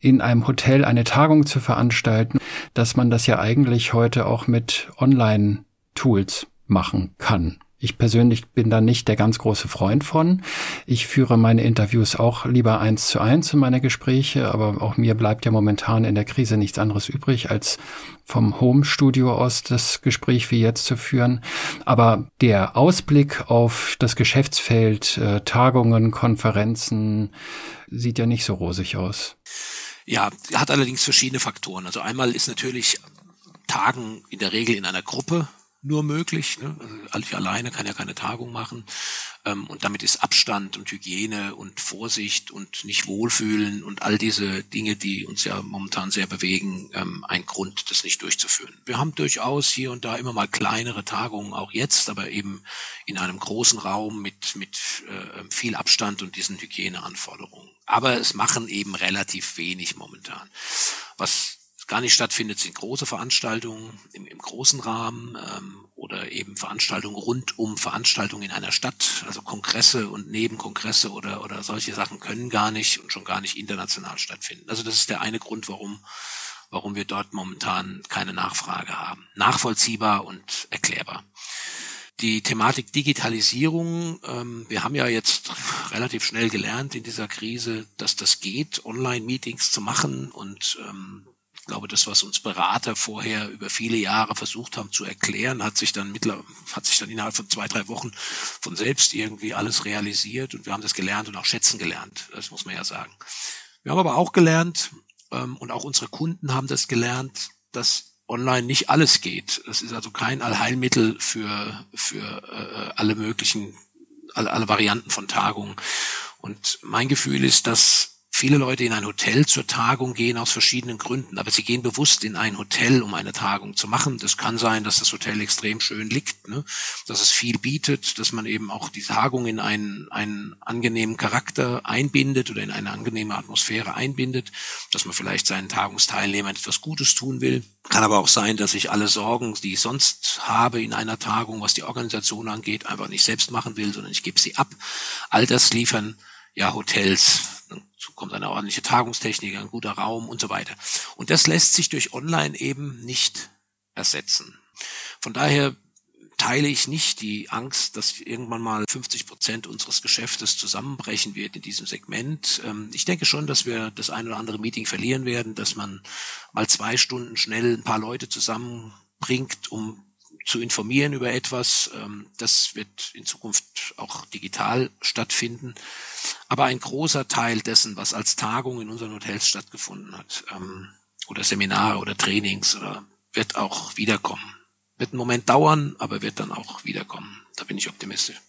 in 0.00 0.20
einem 0.20 0.46
Hotel 0.48 0.84
eine 0.84 1.04
Tagung 1.04 1.46
zu 1.46 1.60
veranstalten, 1.60 2.38
dass 2.74 2.96
man 2.96 3.10
das 3.10 3.26
ja 3.26 3.38
eigentlich 3.38 3.92
heute 3.92 4.26
auch 4.26 4.48
mit 4.48 4.90
Online-Tools 4.98 6.48
machen 6.66 7.14
kann. 7.18 7.58
Ich 7.82 7.98
persönlich 7.98 8.46
bin 8.46 8.70
da 8.70 8.80
nicht 8.80 9.08
der 9.08 9.16
ganz 9.16 9.40
große 9.40 9.66
Freund 9.66 10.04
von. 10.04 10.42
Ich 10.86 11.08
führe 11.08 11.36
meine 11.36 11.64
Interviews 11.64 12.14
auch 12.14 12.46
lieber 12.46 12.78
eins 12.78 13.08
zu 13.08 13.18
eins 13.18 13.52
in 13.52 13.58
meine 13.58 13.80
Gespräche, 13.80 14.52
aber 14.52 14.80
auch 14.80 14.96
mir 14.96 15.16
bleibt 15.16 15.46
ja 15.46 15.50
momentan 15.50 16.04
in 16.04 16.14
der 16.14 16.24
Krise 16.24 16.56
nichts 16.56 16.78
anderes 16.78 17.08
übrig, 17.08 17.50
als 17.50 17.78
vom 18.24 18.60
Home-Studio 18.60 19.34
aus 19.34 19.64
das 19.64 20.00
Gespräch 20.00 20.52
wie 20.52 20.60
jetzt 20.60 20.84
zu 20.84 20.96
führen. 20.96 21.42
Aber 21.84 22.30
der 22.40 22.76
Ausblick 22.76 23.50
auf 23.50 23.96
das 23.98 24.14
Geschäftsfeld, 24.14 25.18
äh, 25.18 25.40
Tagungen, 25.40 26.12
Konferenzen, 26.12 27.34
sieht 27.88 28.16
ja 28.16 28.26
nicht 28.26 28.44
so 28.44 28.54
rosig 28.54 28.94
aus. 28.94 29.34
Ja, 30.06 30.30
hat 30.54 30.70
allerdings 30.70 31.02
verschiedene 31.02 31.40
Faktoren. 31.40 31.86
Also 31.86 31.98
einmal 31.98 32.30
ist 32.30 32.46
natürlich 32.46 33.00
Tagen 33.66 34.22
in 34.30 34.38
der 34.38 34.52
Regel 34.52 34.76
in 34.76 34.84
einer 34.84 35.02
Gruppe 35.02 35.48
nur 35.82 36.04
möglich. 36.04 36.58
Ne? 36.58 36.76
Also 37.10 37.26
ich 37.26 37.34
alleine 37.34 37.72
kann 37.72 37.86
ja 37.86 37.92
keine 37.92 38.14
Tagung 38.14 38.52
machen. 38.52 38.84
Ähm, 39.44 39.66
und 39.66 39.82
damit 39.84 40.04
ist 40.04 40.22
Abstand 40.22 40.76
und 40.76 40.90
Hygiene 40.90 41.56
und 41.56 41.80
Vorsicht 41.80 42.52
und 42.52 42.84
nicht 42.84 43.08
wohlfühlen 43.08 43.82
und 43.82 44.02
all 44.02 44.16
diese 44.16 44.62
Dinge, 44.62 44.94
die 44.94 45.26
uns 45.26 45.42
ja 45.44 45.60
momentan 45.60 46.12
sehr 46.12 46.28
bewegen, 46.28 46.88
ähm, 46.94 47.24
ein 47.28 47.44
Grund, 47.44 47.90
das 47.90 48.04
nicht 48.04 48.22
durchzuführen. 48.22 48.80
Wir 48.86 48.98
haben 48.98 49.14
durchaus 49.16 49.68
hier 49.68 49.90
und 49.90 50.04
da 50.04 50.16
immer 50.16 50.32
mal 50.32 50.46
kleinere 50.46 51.04
Tagungen, 51.04 51.52
auch 51.52 51.72
jetzt, 51.72 52.08
aber 52.08 52.30
eben 52.30 52.62
in 53.04 53.18
einem 53.18 53.40
großen 53.40 53.80
Raum 53.80 54.22
mit, 54.22 54.54
mit 54.54 54.78
äh, 55.08 55.44
viel 55.50 55.74
Abstand 55.74 56.22
und 56.22 56.36
diesen 56.36 56.60
Hygieneanforderungen. 56.60 57.68
Aber 57.86 58.18
es 58.18 58.34
machen 58.34 58.68
eben 58.68 58.94
relativ 58.94 59.56
wenig 59.56 59.96
momentan. 59.96 60.48
Was 61.18 61.61
gar 61.92 62.00
nicht 62.00 62.14
stattfindet, 62.14 62.58
sind 62.58 62.74
große 62.74 63.04
Veranstaltungen 63.04 64.00
im, 64.14 64.26
im 64.26 64.38
großen 64.38 64.80
Rahmen 64.80 65.36
ähm, 65.36 65.84
oder 65.94 66.32
eben 66.32 66.56
Veranstaltungen 66.56 67.16
rund 67.16 67.58
um 67.58 67.76
Veranstaltungen 67.76 68.44
in 68.44 68.50
einer 68.50 68.72
Stadt, 68.72 69.24
also 69.26 69.42
Kongresse 69.42 70.08
und 70.08 70.30
Nebenkongresse 70.30 71.12
oder, 71.12 71.44
oder 71.44 71.62
solche 71.62 71.92
Sachen 71.92 72.18
können 72.18 72.48
gar 72.48 72.70
nicht 72.70 73.00
und 73.00 73.12
schon 73.12 73.24
gar 73.24 73.42
nicht 73.42 73.58
international 73.58 74.16
stattfinden. 74.16 74.70
Also 74.70 74.82
das 74.82 74.94
ist 74.94 75.10
der 75.10 75.20
eine 75.20 75.38
Grund, 75.38 75.68
warum, 75.68 76.02
warum 76.70 76.94
wir 76.94 77.04
dort 77.04 77.34
momentan 77.34 78.00
keine 78.08 78.32
Nachfrage 78.32 78.98
haben. 78.98 79.28
Nachvollziehbar 79.34 80.24
und 80.24 80.68
erklärbar 80.70 81.22
die 82.20 82.40
Thematik 82.40 82.92
Digitalisierung, 82.92 84.20
ähm, 84.24 84.64
wir 84.68 84.84
haben 84.84 84.94
ja 84.94 85.08
jetzt 85.08 85.50
relativ 85.90 86.24
schnell 86.24 86.50
gelernt 86.50 86.94
in 86.94 87.02
dieser 87.02 87.26
Krise, 87.26 87.86
dass 87.96 88.14
das 88.14 88.38
geht, 88.38 88.84
Online-Meetings 88.84 89.72
zu 89.72 89.80
machen 89.80 90.30
und 90.30 90.78
ähm, 90.88 91.26
ich 91.62 91.66
glaube, 91.66 91.86
das, 91.86 92.08
was 92.08 92.24
uns 92.24 92.40
Berater 92.40 92.96
vorher 92.96 93.48
über 93.48 93.70
viele 93.70 93.96
Jahre 93.96 94.34
versucht 94.34 94.76
haben 94.76 94.90
zu 94.90 95.04
erklären, 95.04 95.62
hat 95.62 95.78
sich 95.78 95.92
dann 95.92 96.10
mittler, 96.10 96.42
hat 96.72 96.86
sich 96.86 96.98
dann 96.98 97.08
innerhalb 97.08 97.36
von 97.36 97.48
zwei, 97.48 97.68
drei 97.68 97.86
Wochen 97.86 98.10
von 98.60 98.74
selbst 98.74 99.14
irgendwie 99.14 99.54
alles 99.54 99.84
realisiert 99.84 100.54
und 100.54 100.66
wir 100.66 100.72
haben 100.72 100.82
das 100.82 100.94
gelernt 100.94 101.28
und 101.28 101.36
auch 101.36 101.44
schätzen 101.44 101.78
gelernt. 101.78 102.28
Das 102.32 102.50
muss 102.50 102.64
man 102.64 102.74
ja 102.74 102.82
sagen. 102.82 103.12
Wir 103.84 103.92
haben 103.92 103.98
aber 103.98 104.16
auch 104.16 104.32
gelernt, 104.32 104.90
ähm, 105.32 105.56
und 105.56 105.70
auch 105.70 105.84
unsere 105.84 106.08
Kunden 106.08 106.54
haben 106.54 106.68
das 106.68 106.86
gelernt, 106.86 107.50
dass 107.72 108.16
online 108.28 108.66
nicht 108.66 108.90
alles 108.90 109.20
geht. 109.20 109.62
Das 109.66 109.82
ist 109.82 109.92
also 109.92 110.10
kein 110.10 110.42
Allheilmittel 110.42 111.18
für, 111.18 111.86
für 111.94 112.42
äh, 112.48 112.92
alle 112.96 113.14
möglichen, 113.14 113.74
alle, 114.34 114.50
alle 114.52 114.68
Varianten 114.68 115.10
von 115.10 115.26
Tagungen. 115.26 115.74
Und 116.38 116.78
mein 116.82 117.08
Gefühl 117.08 117.44
ist, 117.44 117.66
dass 117.66 118.11
viele 118.42 118.56
Leute 118.56 118.82
in 118.82 118.92
ein 118.92 119.06
Hotel 119.06 119.46
zur 119.46 119.68
Tagung 119.68 120.14
gehen 120.14 120.36
aus 120.36 120.50
verschiedenen 120.50 120.98
Gründen, 120.98 121.38
aber 121.38 121.52
sie 121.52 121.62
gehen 121.62 121.80
bewusst 121.80 122.24
in 122.24 122.34
ein 122.34 122.58
Hotel, 122.58 123.00
um 123.00 123.14
eine 123.14 123.32
Tagung 123.32 123.76
zu 123.76 123.86
machen. 123.86 124.18
Das 124.18 124.36
kann 124.36 124.58
sein, 124.58 124.82
dass 124.82 124.98
das 124.98 125.12
Hotel 125.12 125.40
extrem 125.40 125.78
schön 125.78 126.10
liegt, 126.10 126.48
ne? 126.48 126.64
dass 127.06 127.22
es 127.22 127.30
viel 127.30 127.56
bietet, 127.58 128.18
dass 128.18 128.32
man 128.32 128.44
eben 128.46 128.72
auch 128.72 128.88
die 128.88 129.04
Tagung 129.04 129.46
in 129.46 129.60
einen, 129.60 130.10
einen 130.10 130.56
angenehmen 130.58 131.16
Charakter 131.16 131.86
einbindet 131.86 132.50
oder 132.50 132.64
in 132.64 132.72
eine 132.72 132.90
angenehme 132.90 133.36
Atmosphäre 133.36 133.94
einbindet, 133.94 134.50
dass 134.90 135.04
man 135.04 135.14
vielleicht 135.14 135.46
seinen 135.46 135.68
Tagungsteilnehmern 135.68 136.56
etwas 136.56 136.80
Gutes 136.80 137.14
tun 137.14 137.40
will. 137.40 137.62
Kann 137.90 138.02
aber 138.02 138.18
auch 138.18 138.26
sein, 138.26 138.56
dass 138.56 138.74
ich 138.74 138.90
alle 138.90 139.06
Sorgen, 139.06 139.54
die 139.62 139.74
ich 139.74 139.80
sonst 139.80 140.40
habe 140.48 140.82
in 140.82 140.94
einer 140.94 141.20
Tagung, 141.20 141.60
was 141.60 141.74
die 141.74 141.84
Organisation 141.84 142.48
angeht, 142.48 142.86
einfach 142.86 143.06
nicht 143.06 143.22
selbst 143.22 143.52
machen 143.52 143.76
will, 143.76 143.94
sondern 143.94 144.10
ich 144.10 144.24
gebe 144.24 144.40
sie 144.40 144.56
ab. 144.56 144.74
All 145.30 145.46
das 145.46 145.72
liefern 145.72 146.16
ja 146.54 146.74
Hotels. 146.74 147.61
Dazu 147.72 148.12
kommt 148.12 148.32
eine 148.32 148.50
ordentliche 148.50 148.82
Tagungstechnik, 148.82 149.56
ein 149.56 149.68
guter 149.68 149.92
Raum 149.92 150.28
und 150.28 150.40
so 150.40 150.48
weiter. 150.48 150.74
Und 151.16 151.30
das 151.30 151.46
lässt 151.46 151.74
sich 151.74 151.88
durch 151.88 152.12
Online 152.12 152.58
eben 152.58 153.04
nicht 153.04 153.50
ersetzen. 153.94 154.58
Von 155.20 155.32
daher 155.32 155.76
teile 156.36 156.66
ich 156.66 156.88
nicht 156.88 157.20
die 157.20 157.50
Angst, 157.50 157.96
dass 157.96 158.18
irgendwann 158.18 158.62
mal 158.62 158.84
50 158.88 159.26
Prozent 159.26 159.66
unseres 159.68 160.02
Geschäftes 160.02 160.56
zusammenbrechen 160.56 161.36
wird 161.36 161.54
in 161.54 161.62
diesem 161.62 161.86
Segment. 161.86 162.60
Ähm, 162.64 162.90
ich 162.92 163.04
denke 163.04 163.26
schon, 163.26 163.46
dass 163.46 163.64
wir 163.64 163.92
das 163.92 164.10
ein 164.10 164.26
oder 164.26 164.38
andere 164.38 164.58
Meeting 164.58 164.86
verlieren 164.86 165.24
werden, 165.24 165.54
dass 165.54 165.76
man 165.76 166.02
mal 166.52 166.66
zwei 166.66 166.96
Stunden 166.96 167.36
schnell 167.36 167.76
ein 167.76 167.84
paar 167.84 168.00
Leute 168.00 168.28
zusammenbringt, 168.28 169.70
um 169.70 170.04
zu 170.44 170.60
informieren 170.60 171.12
über 171.12 171.32
etwas. 171.32 171.90
Ähm, 171.94 172.26
das 172.38 172.74
wird 172.74 173.10
in 173.14 173.24
Zukunft 173.26 173.94
auch 173.96 174.26
digital 174.26 174.90
stattfinden. 175.00 175.74
Aber 176.48 176.64
ein 176.64 176.80
großer 176.80 177.28
Teil 177.28 177.60
dessen, 177.60 177.96
was 177.96 178.14
als 178.14 178.36
Tagung 178.36 178.80
in 178.80 178.88
unseren 178.88 179.12
Hotels 179.12 179.46
stattgefunden 179.46 180.16
hat, 180.16 180.44
ähm, 180.54 180.88
oder 181.28 181.44
Seminare 181.44 181.98
oder 181.98 182.16
Trainings, 182.16 182.76
oder, 182.76 183.04
wird 183.32 183.56
auch 183.56 183.96
wiederkommen. 183.96 184.56
Wird 184.98 185.12
einen 185.12 185.18
Moment 185.18 185.48
dauern, 185.48 185.96
aber 185.98 186.22
wird 186.22 186.40
dann 186.40 186.52
auch 186.52 186.84
wiederkommen. 186.84 187.40
Da 187.56 187.64
bin 187.64 187.78
ich 187.78 187.88
optimistisch. 187.88 188.40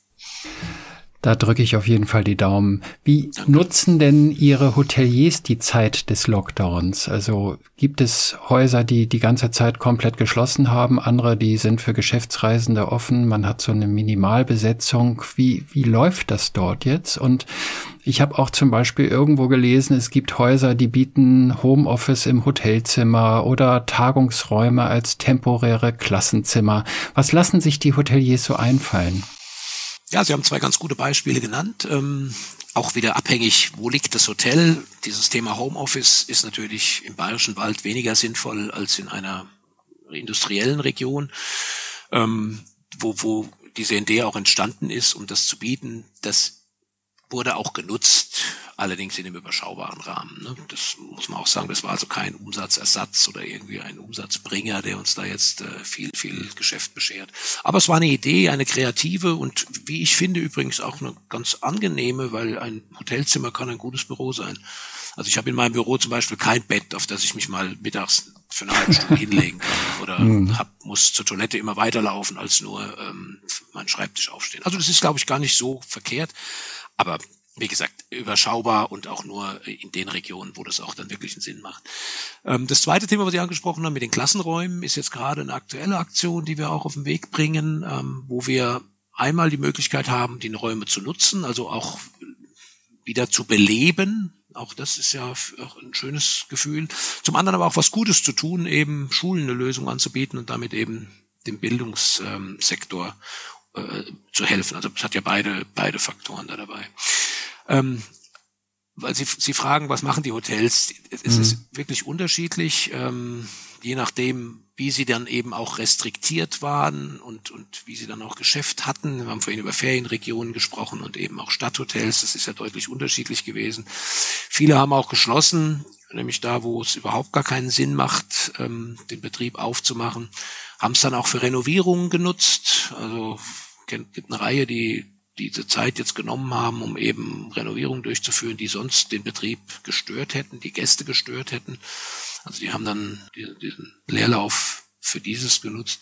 Da 1.24 1.36
drücke 1.36 1.64
ich 1.64 1.78
auf 1.78 1.88
jeden 1.88 2.06
Fall 2.06 2.26
die 2.26 2.36
Daumen. 2.36 2.82
Wie 3.06 3.32
nutzen 3.48 3.98
denn 3.98 4.30
Ihre 4.30 4.76
Hoteliers 4.76 5.42
die 5.42 5.58
Zeit 5.58 6.10
des 6.10 6.28
Lockdowns? 6.28 7.08
Also 7.08 7.56
gibt 7.78 8.02
es 8.02 8.38
Häuser, 8.50 8.84
die 8.84 9.08
die 9.08 9.20
ganze 9.20 9.50
Zeit 9.50 9.80
komplett 9.80 10.18
geschlossen 10.18 10.70
haben, 10.70 11.00
andere, 11.00 11.38
die 11.38 11.56
sind 11.56 11.80
für 11.80 11.94
Geschäftsreisende 11.94 12.92
offen, 12.92 13.26
man 13.26 13.48
hat 13.48 13.62
so 13.62 13.72
eine 13.72 13.88
Minimalbesetzung. 13.88 15.22
Wie, 15.38 15.64
wie 15.72 15.84
läuft 15.84 16.30
das 16.30 16.52
dort 16.52 16.84
jetzt? 16.84 17.18
Und 17.18 17.46
ich 18.04 18.20
habe 18.20 18.38
auch 18.38 18.50
zum 18.50 18.70
Beispiel 18.70 19.08
irgendwo 19.08 19.48
gelesen, 19.48 19.96
es 19.96 20.10
gibt 20.10 20.38
Häuser, 20.38 20.76
die 20.76 20.90
bieten 20.90 21.64
Homeoffice 21.64 22.26
im 22.26 22.44
Hotelzimmer 22.44 23.46
oder 23.46 23.86
Tagungsräume 23.86 24.84
als 24.84 25.18
temporäre 25.20 25.94
Klassenzimmer. 25.94 26.84
Was 27.14 27.32
lassen 27.32 27.62
sich 27.62 27.80
die 27.80 27.96
Hoteliers 27.96 28.44
so 28.44 28.58
einfallen? 28.58 29.24
Ja, 30.14 30.24
Sie 30.24 30.32
haben 30.32 30.44
zwei 30.44 30.60
ganz 30.60 30.78
gute 30.78 30.94
Beispiele 30.94 31.42
genannt. 31.42 31.88
Ähm, 31.90 32.36
auch 32.76 32.94
wieder 32.94 33.16
abhängig, 33.16 33.72
wo 33.78 33.90
liegt 33.90 34.14
das 34.14 34.28
Hotel. 34.28 34.86
Dieses 35.06 35.30
Thema 35.30 35.58
Homeoffice 35.58 36.22
ist 36.22 36.44
natürlich 36.44 37.04
im 37.06 37.16
Bayerischen 37.16 37.56
Wald 37.56 37.84
weniger 37.84 38.14
sinnvoll 38.14 38.70
als 38.70 39.00
in 39.00 39.08
einer 39.08 39.48
industriellen 40.12 40.80
Region, 40.80 41.32
ähm, 42.12 42.64
wo, 43.00 43.16
wo 43.24 43.50
die 43.76 43.86
CND 43.86 44.22
auch 44.22 44.36
entstanden 44.36 44.92
ist, 44.92 45.16
um 45.16 45.26
das 45.26 45.48
zu 45.48 45.58
bieten. 45.58 46.06
Das 46.22 46.63
wurde 47.34 47.58
auch 47.58 47.74
genutzt, 47.74 48.42
allerdings 48.78 49.18
in 49.18 49.26
einem 49.26 49.36
überschaubaren 49.36 50.00
Rahmen. 50.02 50.42
Ne? 50.42 50.56
Das 50.70 50.96
muss 51.00 51.28
man 51.28 51.40
auch 51.40 51.48
sagen, 51.48 51.68
das 51.68 51.84
war 51.84 51.92
also 51.92 52.06
kein 52.06 52.36
Umsatzersatz 52.36 53.28
oder 53.28 53.44
irgendwie 53.44 53.82
ein 53.82 54.00
Umsatzbringer, 54.00 54.82
der 54.82 54.98
uns 54.98 55.16
da 55.16 55.26
jetzt 55.26 55.62
äh, 55.62 55.84
viel, 55.84 56.12
viel 56.16 56.50
Geschäft 56.56 56.94
beschert. 56.94 57.32
Aber 57.64 57.78
es 57.78 57.90
war 57.90 57.98
eine 57.98 58.08
Idee, 58.08 58.50
eine 58.50 58.66
kreative 58.66 59.36
und 59.36 59.66
wie 59.86 60.02
ich 60.02 60.16
finde 60.16 60.40
übrigens 60.40 60.80
auch 60.80 61.02
eine 61.02 61.16
ganz 61.30 61.56
angenehme, 61.62 62.32
weil 62.32 62.58
ein 62.58 62.84
Hotelzimmer 62.98 63.52
kann 63.52 63.70
ein 63.70 63.78
gutes 63.78 64.06
Büro 64.06 64.32
sein. 64.32 64.58
Also 65.16 65.28
ich 65.28 65.38
habe 65.38 65.50
in 65.50 65.56
meinem 65.56 65.74
Büro 65.74 65.98
zum 65.98 66.10
Beispiel 66.10 66.38
kein 66.38 66.64
Bett, 66.64 66.96
auf 66.96 67.06
das 67.06 67.24
ich 67.24 67.36
mich 67.36 67.50
mal 67.50 67.76
mittags 67.82 68.32
für 68.50 68.66
eine 68.66 68.78
halbe 68.78 68.94
Stunde 68.94 69.16
hinlegen 69.20 69.60
kann 69.60 70.02
oder 70.02 70.20
mhm. 70.20 70.58
hab, 70.58 70.72
muss 70.84 71.14
zur 71.14 71.26
Toilette 71.26 71.58
immer 71.58 71.76
weiterlaufen 71.76 72.38
als 72.38 72.62
nur 72.62 72.98
ähm, 73.00 73.40
meinen 73.74 73.88
Schreibtisch 73.88 74.30
aufstehen. 74.30 74.64
Also 74.64 74.78
das 74.78 74.90
ist, 74.90 75.02
glaube 75.02 75.20
ich, 75.20 75.26
gar 75.26 75.40
nicht 75.40 75.58
so 75.58 75.82
verkehrt. 75.88 76.32
Aber 77.04 77.20
wie 77.58 77.68
gesagt, 77.68 78.06
überschaubar 78.10 78.94
und 78.94 79.08
auch 79.08 79.26
nur 79.26 79.60
in 79.68 79.92
den 79.92 80.08
Regionen, 80.08 80.56
wo 80.56 80.64
das 80.64 80.80
auch 80.80 80.96
dann 80.96 81.10
wirklich 81.10 81.34
einen 81.34 81.42
Sinn 81.42 81.62
macht. 81.62 81.84
Ähm, 82.46 82.66
das 82.66 82.82
zweite 82.82 83.08
Thema, 83.08 83.26
was 83.26 83.34
Sie 83.34 83.40
angesprochen 83.40 83.86
haben 83.86 83.94
mit 83.94 84.02
den 84.02 84.10
Klassenräumen, 84.10 84.84
ist 84.84 84.96
jetzt 84.96 85.12
gerade 85.12 85.42
eine 85.42 85.54
aktuelle 85.54 85.98
Aktion, 85.98 86.46
die 86.46 86.58
wir 86.58 86.72
auch 86.72 86.86
auf 86.86 86.94
den 86.94 87.06
Weg 87.06 87.30
bringen, 87.30 87.86
ähm, 87.88 88.24
wo 88.28 88.48
wir 88.48 88.82
einmal 89.12 89.50
die 89.50 89.58
Möglichkeit 89.58 90.10
haben, 90.10 90.40
die 90.40 90.54
Räume 90.54 90.86
zu 90.86 91.02
nutzen, 91.02 91.44
also 91.44 91.70
auch 91.70 92.00
wieder 93.04 93.30
zu 93.30 93.44
beleben. 93.44 94.46
Auch 94.54 94.74
das 94.74 94.98
ist 94.98 95.12
ja 95.12 95.26
auch 95.26 95.78
ein 95.82 95.94
schönes 95.94 96.46
Gefühl. 96.48 96.88
Zum 97.22 97.36
anderen 97.36 97.56
aber 97.56 97.68
auch 97.68 97.76
was 97.76 97.92
Gutes 97.92 98.24
zu 98.24 98.32
tun, 98.32 98.66
eben 98.66 99.12
Schulen 99.12 99.44
eine 99.44 99.54
Lösung 99.54 99.90
anzubieten 99.90 100.40
und 100.40 100.50
damit 100.50 100.74
eben 100.74 101.12
dem 101.46 101.60
Bildungssektor 101.60 103.16
äh, 103.76 104.04
zu 104.32 104.46
helfen. 104.46 104.76
Also 104.76 104.90
es 104.96 105.04
hat 105.04 105.16
ja 105.16 105.22
beide, 105.22 105.66
beide 105.76 106.00
Faktoren 106.00 106.48
da 106.48 106.58
dabei. 106.58 106.88
Ähm, 107.68 108.02
weil 108.96 109.16
Sie, 109.16 109.26
Sie 109.26 109.54
fragen, 109.54 109.90
was 109.90 110.04
machen 110.04 110.24
die 110.24 110.32
Hotels? 110.32 110.94
Es 111.10 111.24
mhm. 111.24 111.42
ist 111.42 111.58
wirklich 111.72 112.06
unterschiedlich, 112.06 112.92
ähm, 112.94 113.48
je 113.82 113.96
nachdem, 113.96 114.64
wie 114.76 114.92
sie 114.92 115.06
dann 115.06 115.28
eben 115.28 115.54
auch 115.54 115.78
restriktiert 115.78 116.62
waren 116.62 117.20
und, 117.20 117.52
und 117.52 117.86
wie 117.86 117.96
sie 117.96 118.08
dann 118.08 118.24
auch 118.24 118.36
Geschäft 118.36 118.88
hatten. 118.88 119.24
Wir 119.24 119.28
haben 119.28 119.42
vorhin 119.42 119.60
über 119.60 119.74
Ferienregionen 119.74 120.54
gesprochen 120.54 121.02
und 121.02 121.16
eben 121.16 121.40
auch 121.40 121.52
Stadthotels. 121.52 122.22
Das 122.22 122.34
ist 122.36 122.48
ja 122.48 122.54
deutlich 122.54 122.90
unterschiedlich 122.90 123.46
gewesen. 123.46 123.86
Viele 123.88 124.78
haben 124.78 124.94
auch 124.94 125.10
geschlossen, 125.10 125.86
nämlich 126.12 126.42
da, 126.42 126.64
wo 126.64 126.82
es 126.82 126.96
überhaupt 126.96 127.32
gar 127.34 127.44
keinen 127.44 127.70
Sinn 127.70 127.94
macht, 127.94 128.54
ähm, 128.58 128.98
den 129.12 129.22
Betrieb 129.22 129.60
aufzumachen. 129.60 130.30
Haben 130.80 130.94
es 130.94 131.02
dann 131.02 131.14
auch 131.14 131.28
für 131.28 131.44
Renovierungen 131.44 132.10
genutzt. 132.10 132.94
Also 132.98 133.40
gibt 133.88 134.32
eine 134.32 134.40
Reihe, 134.40 134.68
die 134.68 135.06
diese 135.40 135.66
Zeit 135.66 135.98
jetzt 135.98 136.14
genommen 136.14 136.54
haben, 136.54 136.82
um 136.84 136.96
eben 136.98 137.52
Renovierungen 137.54 138.04
durchzuführen, 138.04 138.58
die 138.58 138.68
sonst 138.68 139.12
den 139.12 139.24
Betrieb 139.24 139.60
gestört 139.84 140.36
hätten, 140.36 140.60
die 140.60 140.72
Gäste 140.72 141.06
gestört 141.06 141.52
hätten. 141.52 141.80
Also 142.44 142.60
die 142.60 142.72
haben 142.72 142.86
dann 142.86 143.20
diesen 143.36 143.96
Leerlauf 144.08 144.84
für 145.00 145.20
dieses 145.20 145.62
genutzt. 145.62 146.02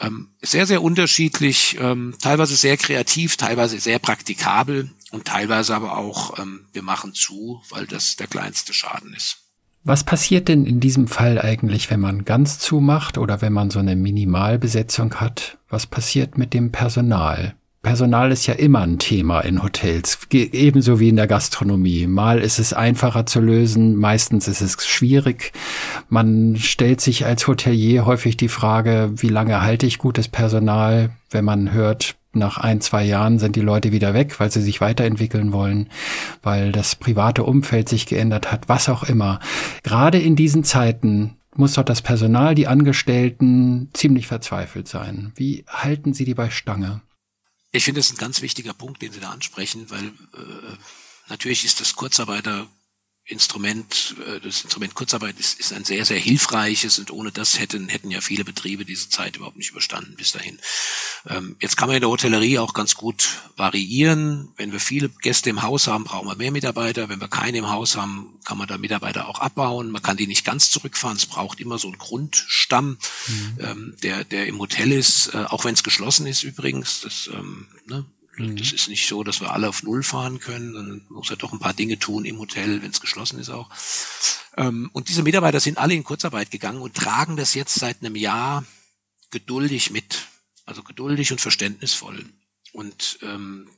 Ähm, 0.00 0.34
sehr, 0.40 0.66
sehr 0.66 0.82
unterschiedlich, 0.82 1.76
ähm, 1.78 2.16
teilweise 2.20 2.56
sehr 2.56 2.76
kreativ, 2.76 3.36
teilweise 3.36 3.78
sehr 3.78 3.98
praktikabel 3.98 4.90
und 5.12 5.26
teilweise 5.26 5.74
aber 5.74 5.96
auch, 5.96 6.38
ähm, 6.38 6.66
wir 6.72 6.82
machen 6.82 7.14
zu, 7.14 7.62
weil 7.68 7.86
das 7.86 8.16
der 8.16 8.26
kleinste 8.26 8.74
Schaden 8.74 9.14
ist. 9.14 9.43
Was 9.86 10.02
passiert 10.02 10.48
denn 10.48 10.64
in 10.64 10.80
diesem 10.80 11.06
Fall 11.06 11.38
eigentlich, 11.38 11.90
wenn 11.90 12.00
man 12.00 12.24
ganz 12.24 12.58
zumacht 12.58 13.18
oder 13.18 13.42
wenn 13.42 13.52
man 13.52 13.68
so 13.68 13.80
eine 13.80 13.96
Minimalbesetzung 13.96 15.16
hat? 15.16 15.58
Was 15.68 15.86
passiert 15.86 16.38
mit 16.38 16.54
dem 16.54 16.72
Personal? 16.72 17.54
Personal 17.82 18.32
ist 18.32 18.46
ja 18.46 18.54
immer 18.54 18.80
ein 18.80 18.98
Thema 18.98 19.40
in 19.42 19.62
Hotels, 19.62 20.20
ebenso 20.32 21.00
wie 21.00 21.10
in 21.10 21.16
der 21.16 21.26
Gastronomie. 21.26 22.06
Mal 22.06 22.40
ist 22.40 22.58
es 22.58 22.72
einfacher 22.72 23.26
zu 23.26 23.40
lösen, 23.40 23.94
meistens 23.94 24.48
ist 24.48 24.62
es 24.62 24.82
schwierig. 24.86 25.52
Man 26.08 26.56
stellt 26.56 27.02
sich 27.02 27.26
als 27.26 27.46
Hotelier 27.46 28.06
häufig 28.06 28.38
die 28.38 28.48
Frage, 28.48 29.12
wie 29.16 29.28
lange 29.28 29.60
halte 29.60 29.84
ich 29.84 29.98
gutes 29.98 30.28
Personal, 30.28 31.10
wenn 31.30 31.44
man 31.44 31.72
hört, 31.72 32.16
nach 32.36 32.58
ein, 32.58 32.80
zwei 32.80 33.04
Jahren 33.04 33.38
sind 33.38 33.56
die 33.56 33.60
Leute 33.60 33.92
wieder 33.92 34.14
weg, 34.14 34.38
weil 34.40 34.50
sie 34.50 34.62
sich 34.62 34.80
weiterentwickeln 34.80 35.52
wollen, 35.52 35.90
weil 36.42 36.72
das 36.72 36.96
private 36.96 37.44
Umfeld 37.44 37.88
sich 37.88 38.06
geändert 38.06 38.52
hat, 38.52 38.68
was 38.68 38.88
auch 38.88 39.02
immer. 39.04 39.40
Gerade 39.82 40.18
in 40.18 40.36
diesen 40.36 40.64
Zeiten 40.64 41.36
muss 41.56 41.74
doch 41.74 41.84
das 41.84 42.02
Personal, 42.02 42.54
die 42.54 42.66
Angestellten 42.66 43.90
ziemlich 43.92 44.26
verzweifelt 44.26 44.88
sein. 44.88 45.32
Wie 45.36 45.64
halten 45.68 46.14
Sie 46.14 46.24
die 46.24 46.34
bei 46.34 46.50
Stange? 46.50 47.00
Ich 47.72 47.84
finde, 47.84 48.00
das 48.00 48.06
ist 48.06 48.16
ein 48.16 48.18
ganz 48.18 48.42
wichtiger 48.42 48.74
Punkt, 48.74 49.02
den 49.02 49.12
Sie 49.12 49.20
da 49.20 49.30
ansprechen, 49.30 49.90
weil 49.90 50.04
äh, 50.04 50.76
natürlich 51.28 51.64
ist 51.64 51.80
das 51.80 51.96
Kurzarbeiter 51.96 52.66
Instrument, 53.26 54.16
äh, 54.26 54.40
das 54.40 54.64
Instrument 54.64 54.94
Kurzarbeit 54.94 55.38
ist, 55.40 55.58
ist 55.58 55.72
ein 55.72 55.84
sehr, 55.84 56.04
sehr 56.04 56.18
hilfreiches 56.18 56.98
und 56.98 57.10
ohne 57.10 57.32
das 57.32 57.58
hätten, 57.58 57.88
hätten 57.88 58.10
ja 58.10 58.20
viele 58.20 58.44
Betriebe 58.44 58.84
diese 58.84 59.08
Zeit 59.08 59.36
überhaupt 59.36 59.56
nicht 59.56 59.70
überstanden 59.70 60.14
bis 60.16 60.32
dahin. 60.32 60.58
Ähm, 61.26 61.56
jetzt 61.60 61.78
kann 61.78 61.88
man 61.88 61.96
in 61.96 62.02
der 62.02 62.10
Hotellerie 62.10 62.58
auch 62.58 62.74
ganz 62.74 62.94
gut 62.94 63.40
variieren. 63.56 64.52
Wenn 64.56 64.72
wir 64.72 64.80
viele 64.80 65.08
Gäste 65.08 65.48
im 65.48 65.62
Haus 65.62 65.86
haben, 65.86 66.04
brauchen 66.04 66.28
wir 66.28 66.36
mehr 66.36 66.50
Mitarbeiter. 66.50 67.08
Wenn 67.08 67.20
wir 67.20 67.28
keine 67.28 67.58
im 67.58 67.70
Haus 67.70 67.96
haben, 67.96 68.38
kann 68.44 68.58
man 68.58 68.68
da 68.68 68.76
Mitarbeiter 68.76 69.26
auch 69.26 69.40
abbauen. 69.40 69.90
Man 69.90 70.02
kann 70.02 70.18
die 70.18 70.26
nicht 70.26 70.44
ganz 70.44 70.70
zurückfahren. 70.70 71.16
Es 71.16 71.26
braucht 71.26 71.60
immer 71.60 71.78
so 71.78 71.88
einen 71.88 71.98
Grundstamm, 71.98 72.98
mhm. 73.26 73.58
ähm, 73.60 73.96
der, 74.02 74.24
der 74.24 74.46
im 74.46 74.58
Hotel 74.58 74.92
ist, 74.92 75.34
äh, 75.34 75.44
auch 75.48 75.64
wenn 75.64 75.72
es 75.72 75.82
geschlossen 75.82 76.26
ist 76.26 76.42
übrigens. 76.42 77.00
Das, 77.00 77.30
ähm, 77.32 77.68
ne, 77.86 78.04
Mhm. 78.36 78.56
Das 78.56 78.72
ist 78.72 78.88
nicht 78.88 79.06
so, 79.06 79.22
dass 79.22 79.40
wir 79.40 79.52
alle 79.52 79.68
auf 79.68 79.82
Null 79.82 80.02
fahren 80.02 80.40
können, 80.40 80.72
sondern 80.72 81.02
man 81.08 81.18
muss 81.18 81.28
ja 81.28 81.36
doch 81.36 81.52
ein 81.52 81.58
paar 81.58 81.74
Dinge 81.74 81.98
tun 81.98 82.24
im 82.24 82.38
Hotel, 82.38 82.82
wenn 82.82 82.90
es 82.90 83.00
geschlossen 83.00 83.38
ist 83.38 83.50
auch. 83.50 83.70
Ähm, 84.56 84.90
und 84.92 85.08
diese 85.08 85.22
Mitarbeiter 85.22 85.60
sind 85.60 85.78
alle 85.78 85.94
in 85.94 86.04
Kurzarbeit 86.04 86.50
gegangen 86.50 86.80
und 86.80 86.94
tragen 86.94 87.36
das 87.36 87.54
jetzt 87.54 87.74
seit 87.74 88.00
einem 88.00 88.16
Jahr 88.16 88.64
geduldig 89.30 89.90
mit. 89.90 90.28
Also 90.66 90.82
geduldig 90.82 91.30
und 91.32 91.40
verständnisvoll. 91.40 92.24
Und 92.72 93.18
ähm, 93.22 93.68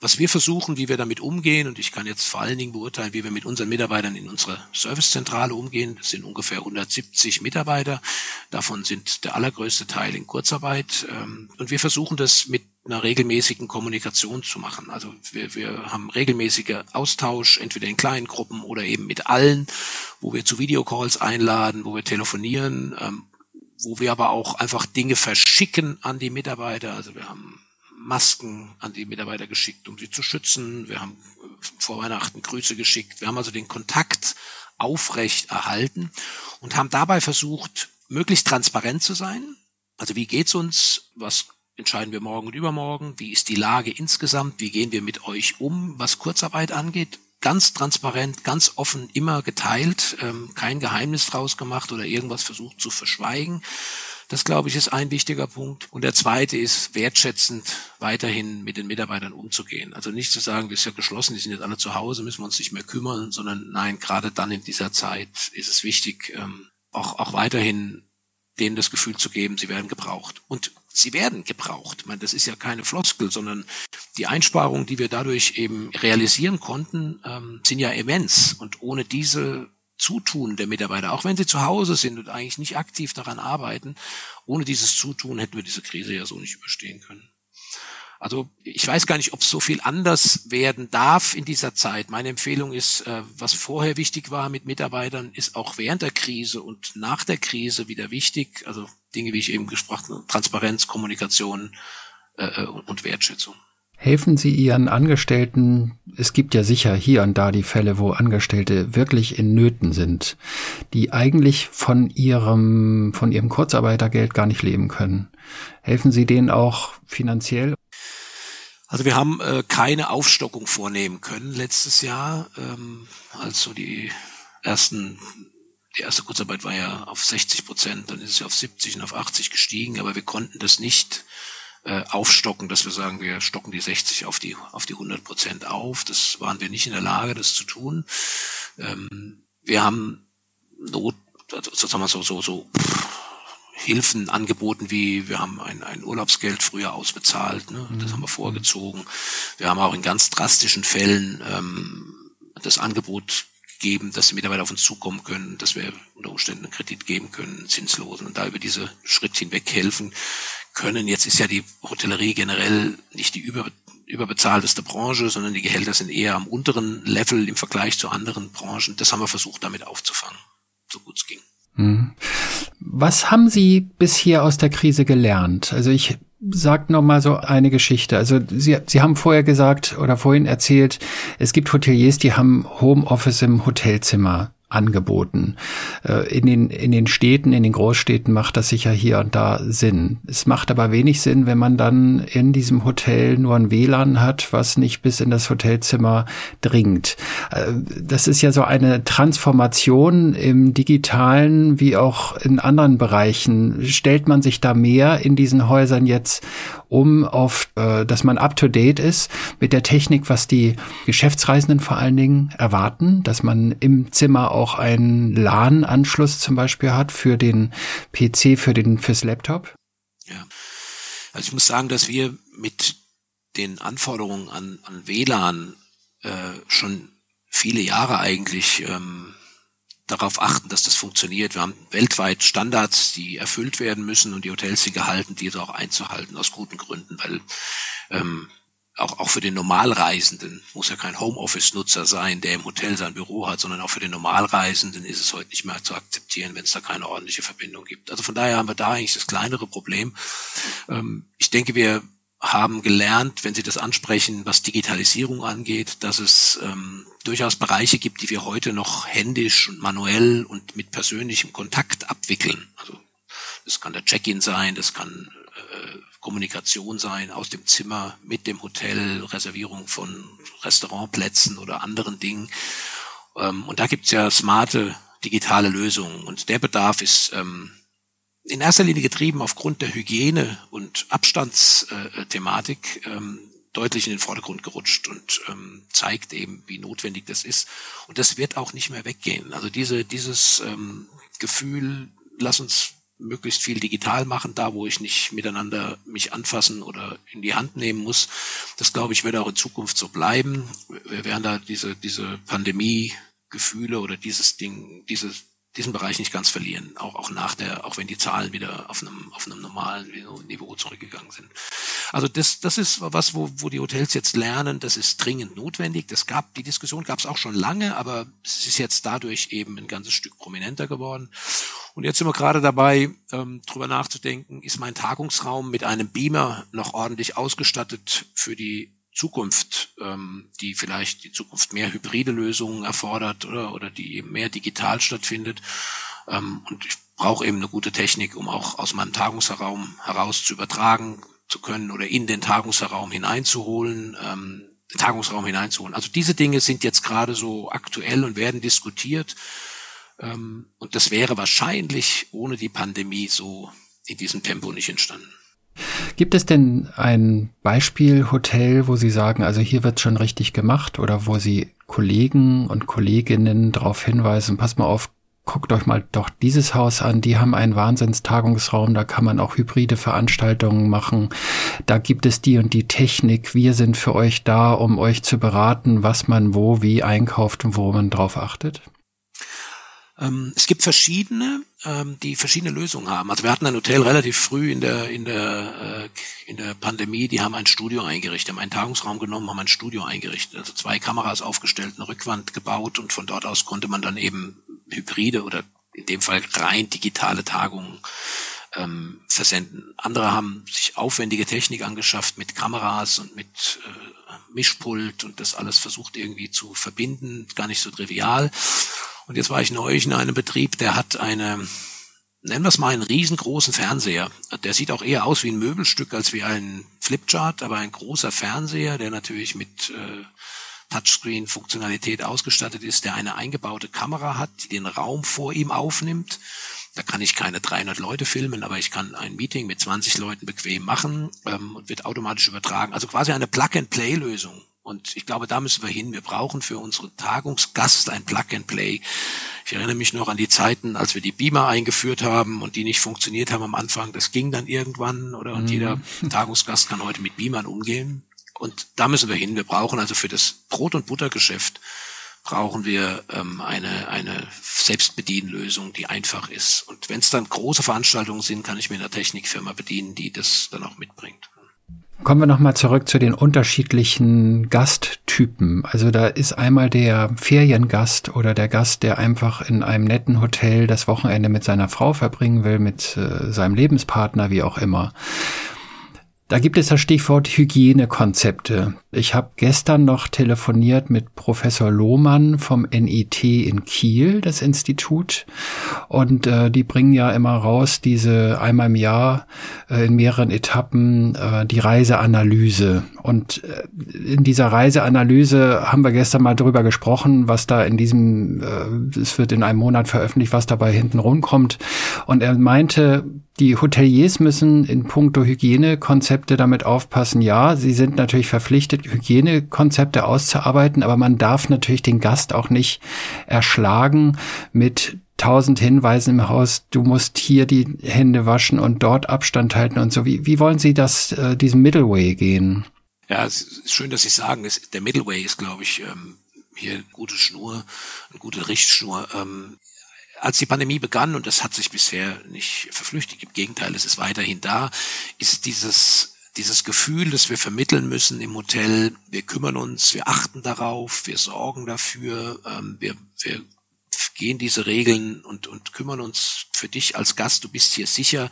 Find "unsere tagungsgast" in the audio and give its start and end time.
436.78-438.10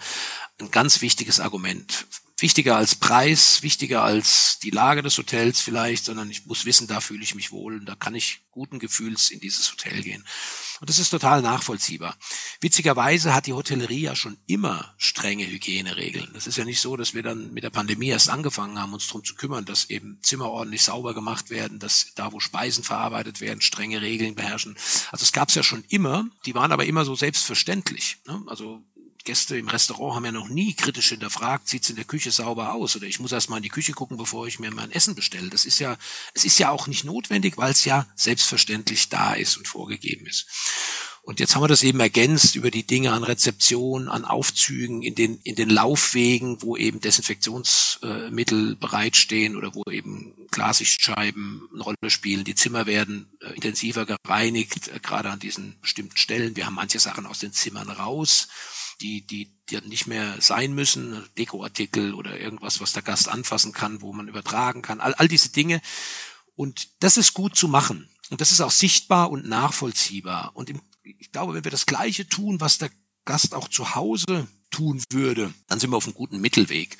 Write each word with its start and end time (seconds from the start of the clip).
ein 0.58 0.70
ganz 0.70 1.02
wichtiges 1.02 1.40
Argument 1.40 2.06
wichtiger 2.42 2.76
als 2.76 2.96
Preis, 2.96 3.62
wichtiger 3.62 4.02
als 4.02 4.58
die 4.58 4.70
Lage 4.70 5.02
des 5.02 5.16
Hotels 5.16 5.60
vielleicht, 5.60 6.04
sondern 6.04 6.28
ich 6.30 6.44
muss 6.44 6.64
wissen, 6.66 6.88
da 6.88 7.00
fühle 7.00 7.22
ich 7.22 7.34
mich 7.34 7.52
wohl 7.52 7.76
und 7.76 7.86
da 7.86 7.94
kann 7.94 8.14
ich 8.14 8.40
guten 8.50 8.80
Gefühls 8.80 9.30
in 9.30 9.40
dieses 9.40 9.70
Hotel 9.70 10.02
gehen. 10.02 10.26
Und 10.82 10.90
das 10.90 10.98
ist 10.98 11.10
total 11.10 11.42
nachvollziehbar. 11.42 12.16
Witzigerweise 12.60 13.32
hat 13.32 13.46
die 13.46 13.52
Hotellerie 13.52 14.00
ja 14.00 14.16
schon 14.16 14.36
immer 14.48 14.92
strenge 14.98 15.46
Hygieneregeln. 15.46 16.30
Das 16.34 16.48
ist 16.48 16.58
ja 16.58 16.64
nicht 16.64 16.80
so, 16.80 16.96
dass 16.96 17.14
wir 17.14 17.22
dann 17.22 17.52
mit 17.52 17.62
der 17.62 17.70
Pandemie 17.70 18.08
erst 18.08 18.28
angefangen 18.28 18.76
haben, 18.80 18.92
uns 18.92 19.06
darum 19.06 19.22
zu 19.22 19.36
kümmern, 19.36 19.64
dass 19.64 19.90
eben 19.90 20.18
Zimmer 20.22 20.50
ordentlich 20.50 20.82
sauber 20.82 21.14
gemacht 21.14 21.50
werden, 21.50 21.78
dass 21.78 22.14
da, 22.16 22.32
wo 22.32 22.40
Speisen 22.40 22.82
verarbeitet 22.82 23.40
werden, 23.40 23.60
strenge 23.60 24.02
Regeln 24.02 24.34
beherrschen. 24.34 24.76
Also 25.12 25.22
es 25.22 25.30
gab 25.30 25.50
es 25.50 25.54
ja 25.54 25.62
schon 25.62 25.84
immer, 25.88 26.26
die 26.46 26.56
waren 26.56 26.72
aber 26.72 26.84
immer 26.84 27.04
so 27.04 27.14
selbstverständlich. 27.14 28.16
Ne? 28.26 28.42
Also 28.48 28.82
Gäste 29.24 29.56
im 29.56 29.68
Restaurant 29.68 30.16
haben 30.16 30.24
ja 30.24 30.32
noch 30.32 30.48
nie 30.48 30.74
kritisch 30.74 31.10
hinterfragt, 31.10 31.68
sieht's 31.68 31.90
in 31.90 31.96
der 31.96 32.04
Küche 32.04 32.30
sauber 32.30 32.72
aus 32.72 32.96
oder 32.96 33.06
ich 33.06 33.20
muss 33.20 33.32
erst 33.32 33.50
mal 33.50 33.58
in 33.58 33.62
die 33.62 33.68
Küche 33.68 33.92
gucken, 33.92 34.16
bevor 34.16 34.46
ich 34.46 34.58
mir 34.58 34.70
mein 34.70 34.90
Essen 34.90 35.14
bestelle. 35.14 35.50
Das 35.50 35.64
ist 35.64 35.78
ja, 35.78 35.96
es 36.34 36.44
ist 36.44 36.58
ja 36.58 36.70
auch 36.70 36.86
nicht 36.86 37.04
notwendig, 37.04 37.58
weil 37.58 37.72
es 37.72 37.84
ja 37.84 38.06
selbstverständlich 38.14 39.08
da 39.08 39.34
ist 39.34 39.56
und 39.56 39.68
vorgegeben 39.68 40.26
ist. 40.26 40.46
Und 41.24 41.38
jetzt 41.38 41.54
haben 41.54 41.62
wir 41.62 41.68
das 41.68 41.84
eben 41.84 42.00
ergänzt 42.00 42.56
über 42.56 42.72
die 42.72 42.84
Dinge 42.84 43.12
an 43.12 43.22
Rezeption, 43.22 44.08
an 44.08 44.24
Aufzügen, 44.24 45.02
in 45.02 45.14
den, 45.14 45.38
in 45.44 45.54
den 45.54 45.70
Laufwegen, 45.70 46.60
wo 46.62 46.76
eben 46.76 47.00
Desinfektionsmittel 47.00 48.74
bereitstehen 48.74 49.56
oder 49.56 49.72
wo 49.72 49.84
eben 49.88 50.34
Glassichtscheiben 50.50 51.68
eine 51.72 51.82
Rolle 51.82 52.10
spielen. 52.10 52.42
Die 52.42 52.56
Zimmer 52.56 52.86
werden 52.86 53.30
äh, 53.40 53.54
intensiver 53.54 54.04
gereinigt, 54.04 54.88
äh, 54.88 54.98
gerade 55.00 55.30
an 55.30 55.38
diesen 55.38 55.80
bestimmten 55.80 56.16
Stellen. 56.16 56.56
Wir 56.56 56.66
haben 56.66 56.74
manche 56.74 56.98
Sachen 56.98 57.26
aus 57.26 57.38
den 57.38 57.52
Zimmern 57.52 57.88
raus 57.88 58.48
die, 59.02 59.26
die, 59.26 59.52
die 59.68 59.80
nicht 59.88 60.06
mehr 60.06 60.40
sein 60.40 60.74
müssen, 60.74 61.28
Dekoartikel 61.36 62.14
oder 62.14 62.38
irgendwas, 62.38 62.80
was 62.80 62.92
der 62.92 63.02
Gast 63.02 63.28
anfassen 63.28 63.72
kann, 63.72 64.00
wo 64.00 64.12
man 64.12 64.28
übertragen 64.28 64.82
kann, 64.82 65.00
all, 65.00 65.14
all 65.14 65.28
diese 65.28 65.50
Dinge. 65.50 65.80
Und 66.54 66.88
das 67.00 67.16
ist 67.16 67.34
gut 67.34 67.56
zu 67.56 67.68
machen. 67.68 68.08
Und 68.30 68.40
das 68.40 68.52
ist 68.52 68.60
auch 68.60 68.70
sichtbar 68.70 69.30
und 69.30 69.46
nachvollziehbar. 69.46 70.52
Und 70.54 70.70
im, 70.70 70.80
ich 71.02 71.32
glaube, 71.32 71.54
wenn 71.54 71.64
wir 71.64 71.70
das 71.70 71.86
Gleiche 71.86 72.28
tun, 72.28 72.60
was 72.60 72.78
der 72.78 72.90
Gast 73.24 73.54
auch 73.54 73.68
zu 73.68 73.94
Hause 73.94 74.46
tun 74.70 75.02
würde, 75.10 75.52
dann 75.68 75.80
sind 75.80 75.90
wir 75.90 75.96
auf 75.96 76.06
einem 76.06 76.14
guten 76.14 76.40
Mittelweg. 76.40 76.96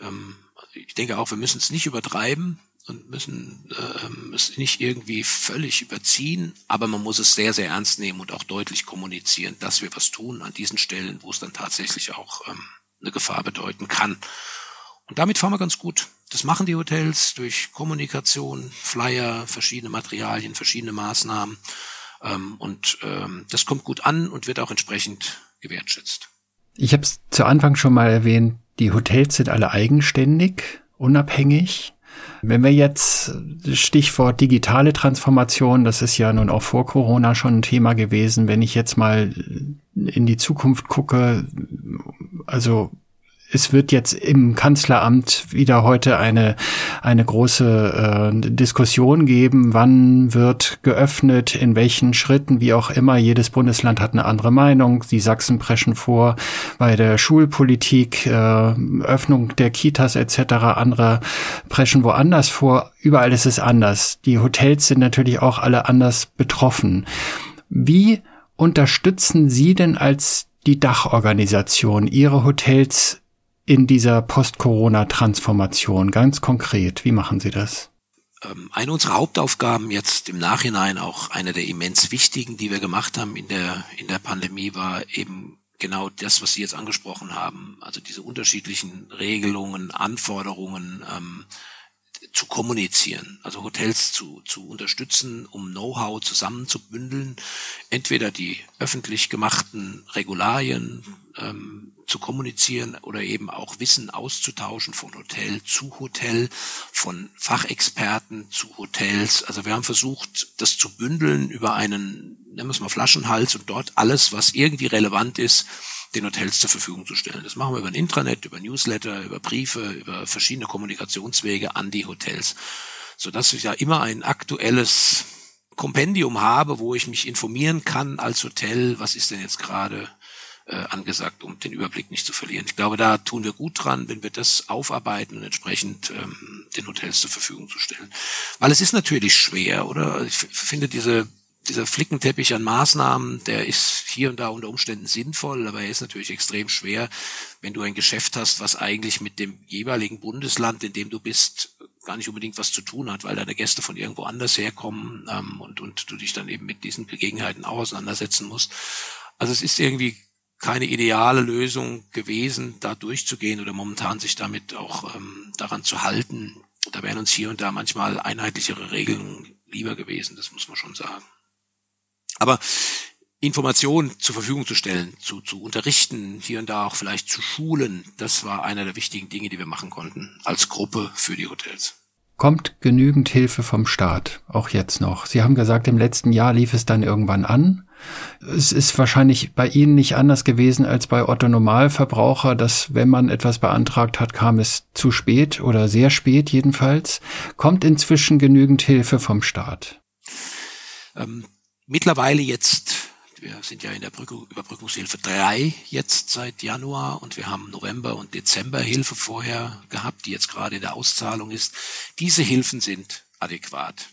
Ähm, 0.00 0.36
ich 0.74 0.94
denke 0.94 1.18
auch, 1.18 1.30
wir 1.30 1.38
müssen 1.38 1.58
es 1.58 1.70
nicht 1.70 1.86
übertreiben 1.86 2.58
und 2.88 3.10
müssen 3.10 3.70
äh, 3.70 4.34
es 4.34 4.56
nicht 4.56 4.80
irgendwie 4.80 5.22
völlig 5.24 5.82
überziehen, 5.82 6.54
aber 6.68 6.86
man 6.86 7.02
muss 7.02 7.18
es 7.18 7.34
sehr, 7.34 7.52
sehr 7.52 7.68
ernst 7.68 7.98
nehmen 7.98 8.20
und 8.20 8.32
auch 8.32 8.44
deutlich 8.44 8.86
kommunizieren, 8.86 9.56
dass 9.60 9.82
wir 9.82 9.94
was 9.94 10.10
tun 10.10 10.42
an 10.42 10.54
diesen 10.54 10.78
Stellen, 10.78 11.18
wo 11.22 11.30
es 11.30 11.40
dann 11.40 11.52
tatsächlich 11.52 12.14
auch 12.14 12.48
ähm, 12.48 12.60
eine 13.00 13.10
Gefahr 13.10 13.42
bedeuten 13.42 13.88
kann. 13.88 14.18
Und 15.06 15.18
damit 15.18 15.38
fahren 15.38 15.52
wir 15.52 15.58
ganz 15.58 15.78
gut. 15.78 16.08
Das 16.30 16.44
machen 16.44 16.66
die 16.66 16.76
Hotels 16.76 17.34
durch 17.34 17.72
Kommunikation, 17.72 18.70
Flyer, 18.70 19.46
verschiedene 19.46 19.88
Materialien, 19.90 20.54
verschiedene 20.54 20.92
Maßnahmen. 20.92 21.56
Ähm, 22.22 22.56
und 22.58 22.98
ähm, 23.02 23.46
das 23.50 23.64
kommt 23.64 23.84
gut 23.84 24.04
an 24.04 24.28
und 24.28 24.46
wird 24.46 24.60
auch 24.60 24.70
entsprechend 24.70 25.40
gewertschätzt. 25.60 26.28
Ich 26.76 26.92
habe 26.92 27.02
es 27.02 27.20
zu 27.30 27.44
Anfang 27.44 27.76
schon 27.76 27.94
mal 27.94 28.10
erwähnt, 28.10 28.58
die 28.78 28.92
Hotels 28.92 29.36
sind 29.36 29.48
alle 29.48 29.70
eigenständig, 29.70 30.80
unabhängig. 30.96 31.94
Wenn 32.42 32.62
wir 32.62 32.72
jetzt 32.72 33.34
Stichwort 33.72 34.40
digitale 34.40 34.92
Transformation, 34.92 35.84
das 35.84 36.02
ist 36.02 36.18
ja 36.18 36.32
nun 36.32 36.50
auch 36.50 36.62
vor 36.62 36.86
Corona 36.86 37.34
schon 37.34 37.58
ein 37.58 37.62
Thema 37.62 37.94
gewesen, 37.94 38.46
wenn 38.48 38.62
ich 38.62 38.74
jetzt 38.74 38.96
mal 38.96 39.32
in 39.94 40.26
die 40.26 40.36
Zukunft 40.36 40.88
gucke, 40.88 41.44
also 42.46 42.92
es 43.50 43.72
wird 43.72 43.92
jetzt 43.92 44.12
im 44.12 44.54
Kanzleramt 44.54 45.46
wieder 45.50 45.82
heute 45.82 46.18
eine, 46.18 46.54
eine 47.00 47.24
große 47.24 48.32
äh, 48.44 48.50
Diskussion 48.50 49.24
geben, 49.24 49.72
wann 49.72 50.34
wird 50.34 50.80
geöffnet, 50.82 51.54
in 51.54 51.74
welchen 51.74 52.12
Schritten, 52.12 52.60
wie 52.60 52.74
auch 52.74 52.90
immer. 52.90 53.16
Jedes 53.16 53.48
Bundesland 53.48 54.00
hat 54.00 54.12
eine 54.12 54.26
andere 54.26 54.50
Meinung. 54.50 55.02
Die 55.10 55.20
Sachsen 55.20 55.58
preschen 55.58 55.94
vor 55.94 56.36
bei 56.76 56.94
der 56.94 57.16
Schulpolitik, 57.16 58.26
äh, 58.26 58.30
Öffnung 58.30 59.56
der 59.56 59.70
Kitas 59.70 60.14
etc. 60.14 60.52
Andere 60.76 61.20
preschen 61.70 62.04
woanders 62.04 62.50
vor. 62.50 62.92
Überall 63.00 63.32
ist 63.32 63.46
es 63.46 63.58
anders. 63.58 64.20
Die 64.26 64.38
Hotels 64.38 64.88
sind 64.88 65.00
natürlich 65.00 65.40
auch 65.40 65.58
alle 65.58 65.88
anders 65.88 66.26
betroffen. 66.26 67.06
Wie 67.70 68.20
unterstützen 68.56 69.48
Sie 69.48 69.74
denn 69.74 69.96
als 69.96 70.48
die 70.66 70.78
Dachorganisation, 70.78 72.06
Ihre 72.06 72.44
Hotels 72.44 73.22
in 73.68 73.86
dieser 73.86 74.22
Post-Corona-Transformation? 74.22 76.10
Ganz 76.10 76.40
konkret, 76.40 77.04
wie 77.04 77.12
machen 77.12 77.38
Sie 77.38 77.50
das? 77.50 77.90
Ähm, 78.42 78.70
eine 78.72 78.92
unserer 78.92 79.14
Hauptaufgaben 79.14 79.90
jetzt 79.90 80.30
im 80.30 80.38
Nachhinein, 80.38 80.96
auch 80.96 81.30
eine 81.30 81.52
der 81.52 81.66
immens 81.66 82.10
wichtigen, 82.10 82.56
die 82.56 82.70
wir 82.70 82.80
gemacht 82.80 83.18
haben 83.18 83.36
in 83.36 83.46
der, 83.48 83.84
in 83.98 84.06
der 84.06 84.20
Pandemie, 84.20 84.74
war 84.74 85.02
eben 85.12 85.58
genau 85.78 86.08
das, 86.08 86.40
was 86.40 86.54
Sie 86.54 86.62
jetzt 86.62 86.74
angesprochen 86.74 87.34
haben. 87.34 87.76
Also 87.82 88.00
diese 88.00 88.22
unterschiedlichen 88.22 89.12
Regelungen, 89.12 89.90
Anforderungen, 89.90 91.04
ähm, 91.14 91.44
zu 92.32 92.46
kommunizieren, 92.46 93.38
also 93.42 93.62
Hotels 93.62 94.12
zu, 94.12 94.42
zu 94.44 94.66
unterstützen, 94.68 95.46
um 95.46 95.70
Know-how 95.70 96.20
zusammenzubündeln, 96.20 97.36
entweder 97.90 98.30
die 98.30 98.58
öffentlich 98.78 99.28
gemachten 99.28 100.04
Regularien 100.14 101.04
ähm, 101.40 101.92
zu 102.06 102.18
kommunizieren 102.18 102.96
oder 103.02 103.22
eben 103.22 103.50
auch 103.50 103.80
Wissen 103.80 104.10
auszutauschen 104.10 104.94
von 104.94 105.14
Hotel 105.14 105.62
zu 105.62 105.98
Hotel, 106.00 106.48
von 106.90 107.28
Fachexperten 107.36 108.50
zu 108.50 108.76
Hotels. 108.78 109.44
Also 109.44 109.64
wir 109.64 109.74
haben 109.74 109.84
versucht, 109.84 110.60
das 110.60 110.78
zu 110.78 110.96
bündeln 110.96 111.50
über 111.50 111.74
einen, 111.74 112.38
nennen 112.54 112.68
wir 112.68 112.70
es 112.70 112.80
mal 112.80 112.88
Flaschenhals 112.88 113.54
und 113.54 113.68
dort 113.68 113.92
alles, 113.96 114.32
was 114.32 114.54
irgendwie 114.54 114.86
relevant 114.86 115.38
ist, 115.38 115.66
den 116.14 116.24
Hotels 116.24 116.60
zur 116.60 116.70
Verfügung 116.70 117.04
zu 117.04 117.14
stellen. 117.14 117.44
Das 117.44 117.56
machen 117.56 117.74
wir 117.74 117.80
über 117.80 117.88
ein 117.88 117.94
Intranet, 117.94 118.46
über 118.46 118.58
Newsletter, 118.58 119.22
über 119.22 119.38
Briefe, 119.38 119.90
über 119.90 120.26
verschiedene 120.26 120.66
Kommunikationswege 120.66 121.76
an 121.76 121.90
die 121.90 122.06
Hotels, 122.06 122.56
so 123.18 123.30
dass 123.30 123.52
ich 123.52 123.64
ja 123.64 123.72
immer 123.72 124.00
ein 124.00 124.22
aktuelles 124.22 125.26
Kompendium 125.76 126.40
habe, 126.40 126.78
wo 126.78 126.94
ich 126.94 127.06
mich 127.06 127.28
informieren 127.28 127.84
kann 127.84 128.18
als 128.18 128.42
Hotel, 128.42 128.98
was 128.98 129.14
ist 129.14 129.30
denn 129.30 129.40
jetzt 129.40 129.58
gerade 129.58 130.08
äh, 130.68 130.76
angesagt, 130.76 131.42
um 131.42 131.58
den 131.58 131.72
Überblick 131.72 132.10
nicht 132.10 132.26
zu 132.26 132.32
verlieren. 132.32 132.66
Ich 132.66 132.76
glaube, 132.76 132.96
da 132.96 133.18
tun 133.18 133.44
wir 133.44 133.52
gut 133.52 133.72
dran, 133.74 134.08
wenn 134.08 134.22
wir 134.22 134.30
das 134.30 134.68
aufarbeiten 134.68 135.38
und 135.38 135.42
entsprechend 135.42 136.10
ähm, 136.10 136.66
den 136.76 136.86
Hotels 136.86 137.20
zur 137.20 137.30
Verfügung 137.30 137.68
zu 137.68 137.78
stellen. 137.78 138.12
Weil 138.58 138.70
es 138.70 138.80
ist 138.80 138.92
natürlich 138.92 139.36
schwer, 139.36 139.86
oder? 139.86 140.24
Ich 140.24 140.36
finde 140.36 140.88
diese 140.88 141.26
dieser 141.68 141.86
Flickenteppich 141.86 142.54
an 142.54 142.62
Maßnahmen, 142.62 143.44
der 143.44 143.66
ist 143.66 144.08
hier 144.08 144.30
und 144.30 144.40
da 144.40 144.48
unter 144.48 144.68
Umständen 144.68 145.06
sinnvoll, 145.06 145.66
aber 145.66 145.82
er 145.82 145.90
ist 145.90 146.00
natürlich 146.00 146.30
extrem 146.30 146.68
schwer, 146.68 147.10
wenn 147.60 147.74
du 147.74 147.82
ein 147.82 147.94
Geschäft 147.94 148.36
hast, 148.36 148.60
was 148.60 148.76
eigentlich 148.76 149.20
mit 149.20 149.38
dem 149.38 149.58
jeweiligen 149.66 150.20
Bundesland, 150.20 150.82
in 150.82 150.92
dem 150.92 151.10
du 151.10 151.20
bist, 151.20 151.76
gar 152.06 152.16
nicht 152.16 152.28
unbedingt 152.28 152.56
was 152.56 152.72
zu 152.72 152.80
tun 152.80 153.10
hat, 153.12 153.24
weil 153.24 153.36
deine 153.36 153.54
Gäste 153.54 153.82
von 153.82 153.96
irgendwo 153.96 154.22
anders 154.22 154.56
herkommen 154.56 155.28
ähm, 155.30 155.60
und, 155.60 155.80
und 155.80 156.10
du 156.10 156.16
dich 156.16 156.32
dann 156.32 156.48
eben 156.48 156.64
mit 156.64 156.84
diesen 156.84 157.06
Gegebenheiten 157.06 157.66
auch 157.66 157.78
auseinandersetzen 157.78 158.48
musst. 158.48 158.72
Also 159.36 159.52
es 159.52 159.60
ist 159.60 159.78
irgendwie 159.78 160.16
keine 160.58 160.86
ideale 160.86 161.40
Lösung 161.40 162.04
gewesen, 162.10 162.74
da 162.80 162.94
durchzugehen 162.94 163.60
oder 163.60 163.72
momentan 163.72 164.18
sich 164.18 164.34
damit 164.34 164.74
auch 164.74 165.14
ähm, 165.14 165.52
daran 165.56 165.84
zu 165.84 166.02
halten. 166.02 166.56
Da 166.92 167.02
wären 167.02 167.18
uns 167.18 167.32
hier 167.32 167.50
und 167.50 167.60
da 167.60 167.70
manchmal 167.70 168.18
einheitlichere 168.18 168.90
Regeln 168.90 169.54
lieber 169.66 169.94
gewesen, 169.94 170.36
das 170.36 170.52
muss 170.52 170.68
man 170.68 170.76
schon 170.76 170.94
sagen. 170.94 171.24
Aber 172.38 172.58
Informationen 173.40 174.18
zur 174.18 174.34
Verfügung 174.34 174.66
zu 174.66 174.74
stellen, 174.74 175.14
zu, 175.20 175.40
zu 175.40 175.62
unterrichten, 175.62 176.40
hier 176.42 176.58
und 176.58 176.68
da 176.68 176.86
auch 176.86 176.96
vielleicht 176.96 177.30
zu 177.30 177.40
schulen, 177.40 178.04
das 178.16 178.44
war 178.44 178.64
einer 178.64 178.84
der 178.84 178.96
wichtigen 178.96 179.28
Dinge, 179.28 179.48
die 179.48 179.58
wir 179.58 179.66
machen 179.66 179.90
konnten 179.90 180.40
als 180.44 180.68
Gruppe 180.68 181.10
für 181.14 181.36
die 181.36 181.46
Hotels. 181.46 181.94
Kommt 182.36 182.76
genügend 182.80 183.28
Hilfe 183.28 183.62
vom 183.62 183.86
Staat, 183.86 184.42
auch 184.48 184.68
jetzt 184.70 185.00
noch? 185.00 185.26
Sie 185.26 185.42
haben 185.42 185.54
gesagt, 185.54 185.88
im 185.88 185.98
letzten 185.98 186.32
Jahr 186.32 186.52
lief 186.52 186.72
es 186.72 186.86
dann 186.86 187.02
irgendwann 187.02 187.44
an. 187.44 187.87
Es 188.40 188.72
ist 188.72 188.96
wahrscheinlich 188.98 189.52
bei 189.54 189.68
Ihnen 189.68 189.94
nicht 189.94 190.16
anders 190.16 190.44
gewesen 190.44 190.86
als 190.86 191.06
bei 191.06 191.28
Otto 191.28 191.48
Normalverbraucher, 191.48 192.54
dass 192.54 192.94
wenn 192.94 193.08
man 193.08 193.28
etwas 193.28 193.58
beantragt 193.58 194.20
hat, 194.20 194.32
kam 194.32 194.58
es 194.58 194.84
zu 194.94 195.10
spät 195.10 195.60
oder 195.60 195.88
sehr 195.88 196.10
spät 196.10 196.50
jedenfalls. 196.50 197.20
Kommt 197.56 197.84
inzwischen 197.84 198.38
genügend 198.38 198.82
Hilfe 198.82 199.18
vom 199.18 199.42
Staat? 199.42 200.00
Ähm, 201.16 201.46
mittlerweile 201.86 202.42
jetzt, 202.42 203.08
wir 203.40 203.56
sind 203.62 203.82
ja 203.82 203.90
in 203.90 204.00
der 204.00 204.12
Überbrückungshilfe 204.12 205.18
3 205.18 205.74
jetzt 205.88 206.30
seit 206.30 206.62
Januar 206.62 207.22
und 207.22 207.36
wir 207.36 207.46
haben 207.46 207.70
November 207.70 208.16
und 208.16 208.34
Dezember 208.34 208.80
Hilfe 208.80 209.14
vorher 209.14 209.82
gehabt, 209.88 210.26
die 210.26 210.30
jetzt 210.30 210.48
gerade 210.48 210.76
in 210.76 210.82
der 210.82 210.94
Auszahlung 210.94 211.50
ist. 211.50 211.74
Diese 212.18 212.42
Hilfen 212.42 212.80
sind 212.80 213.24
adäquat. 213.40 214.08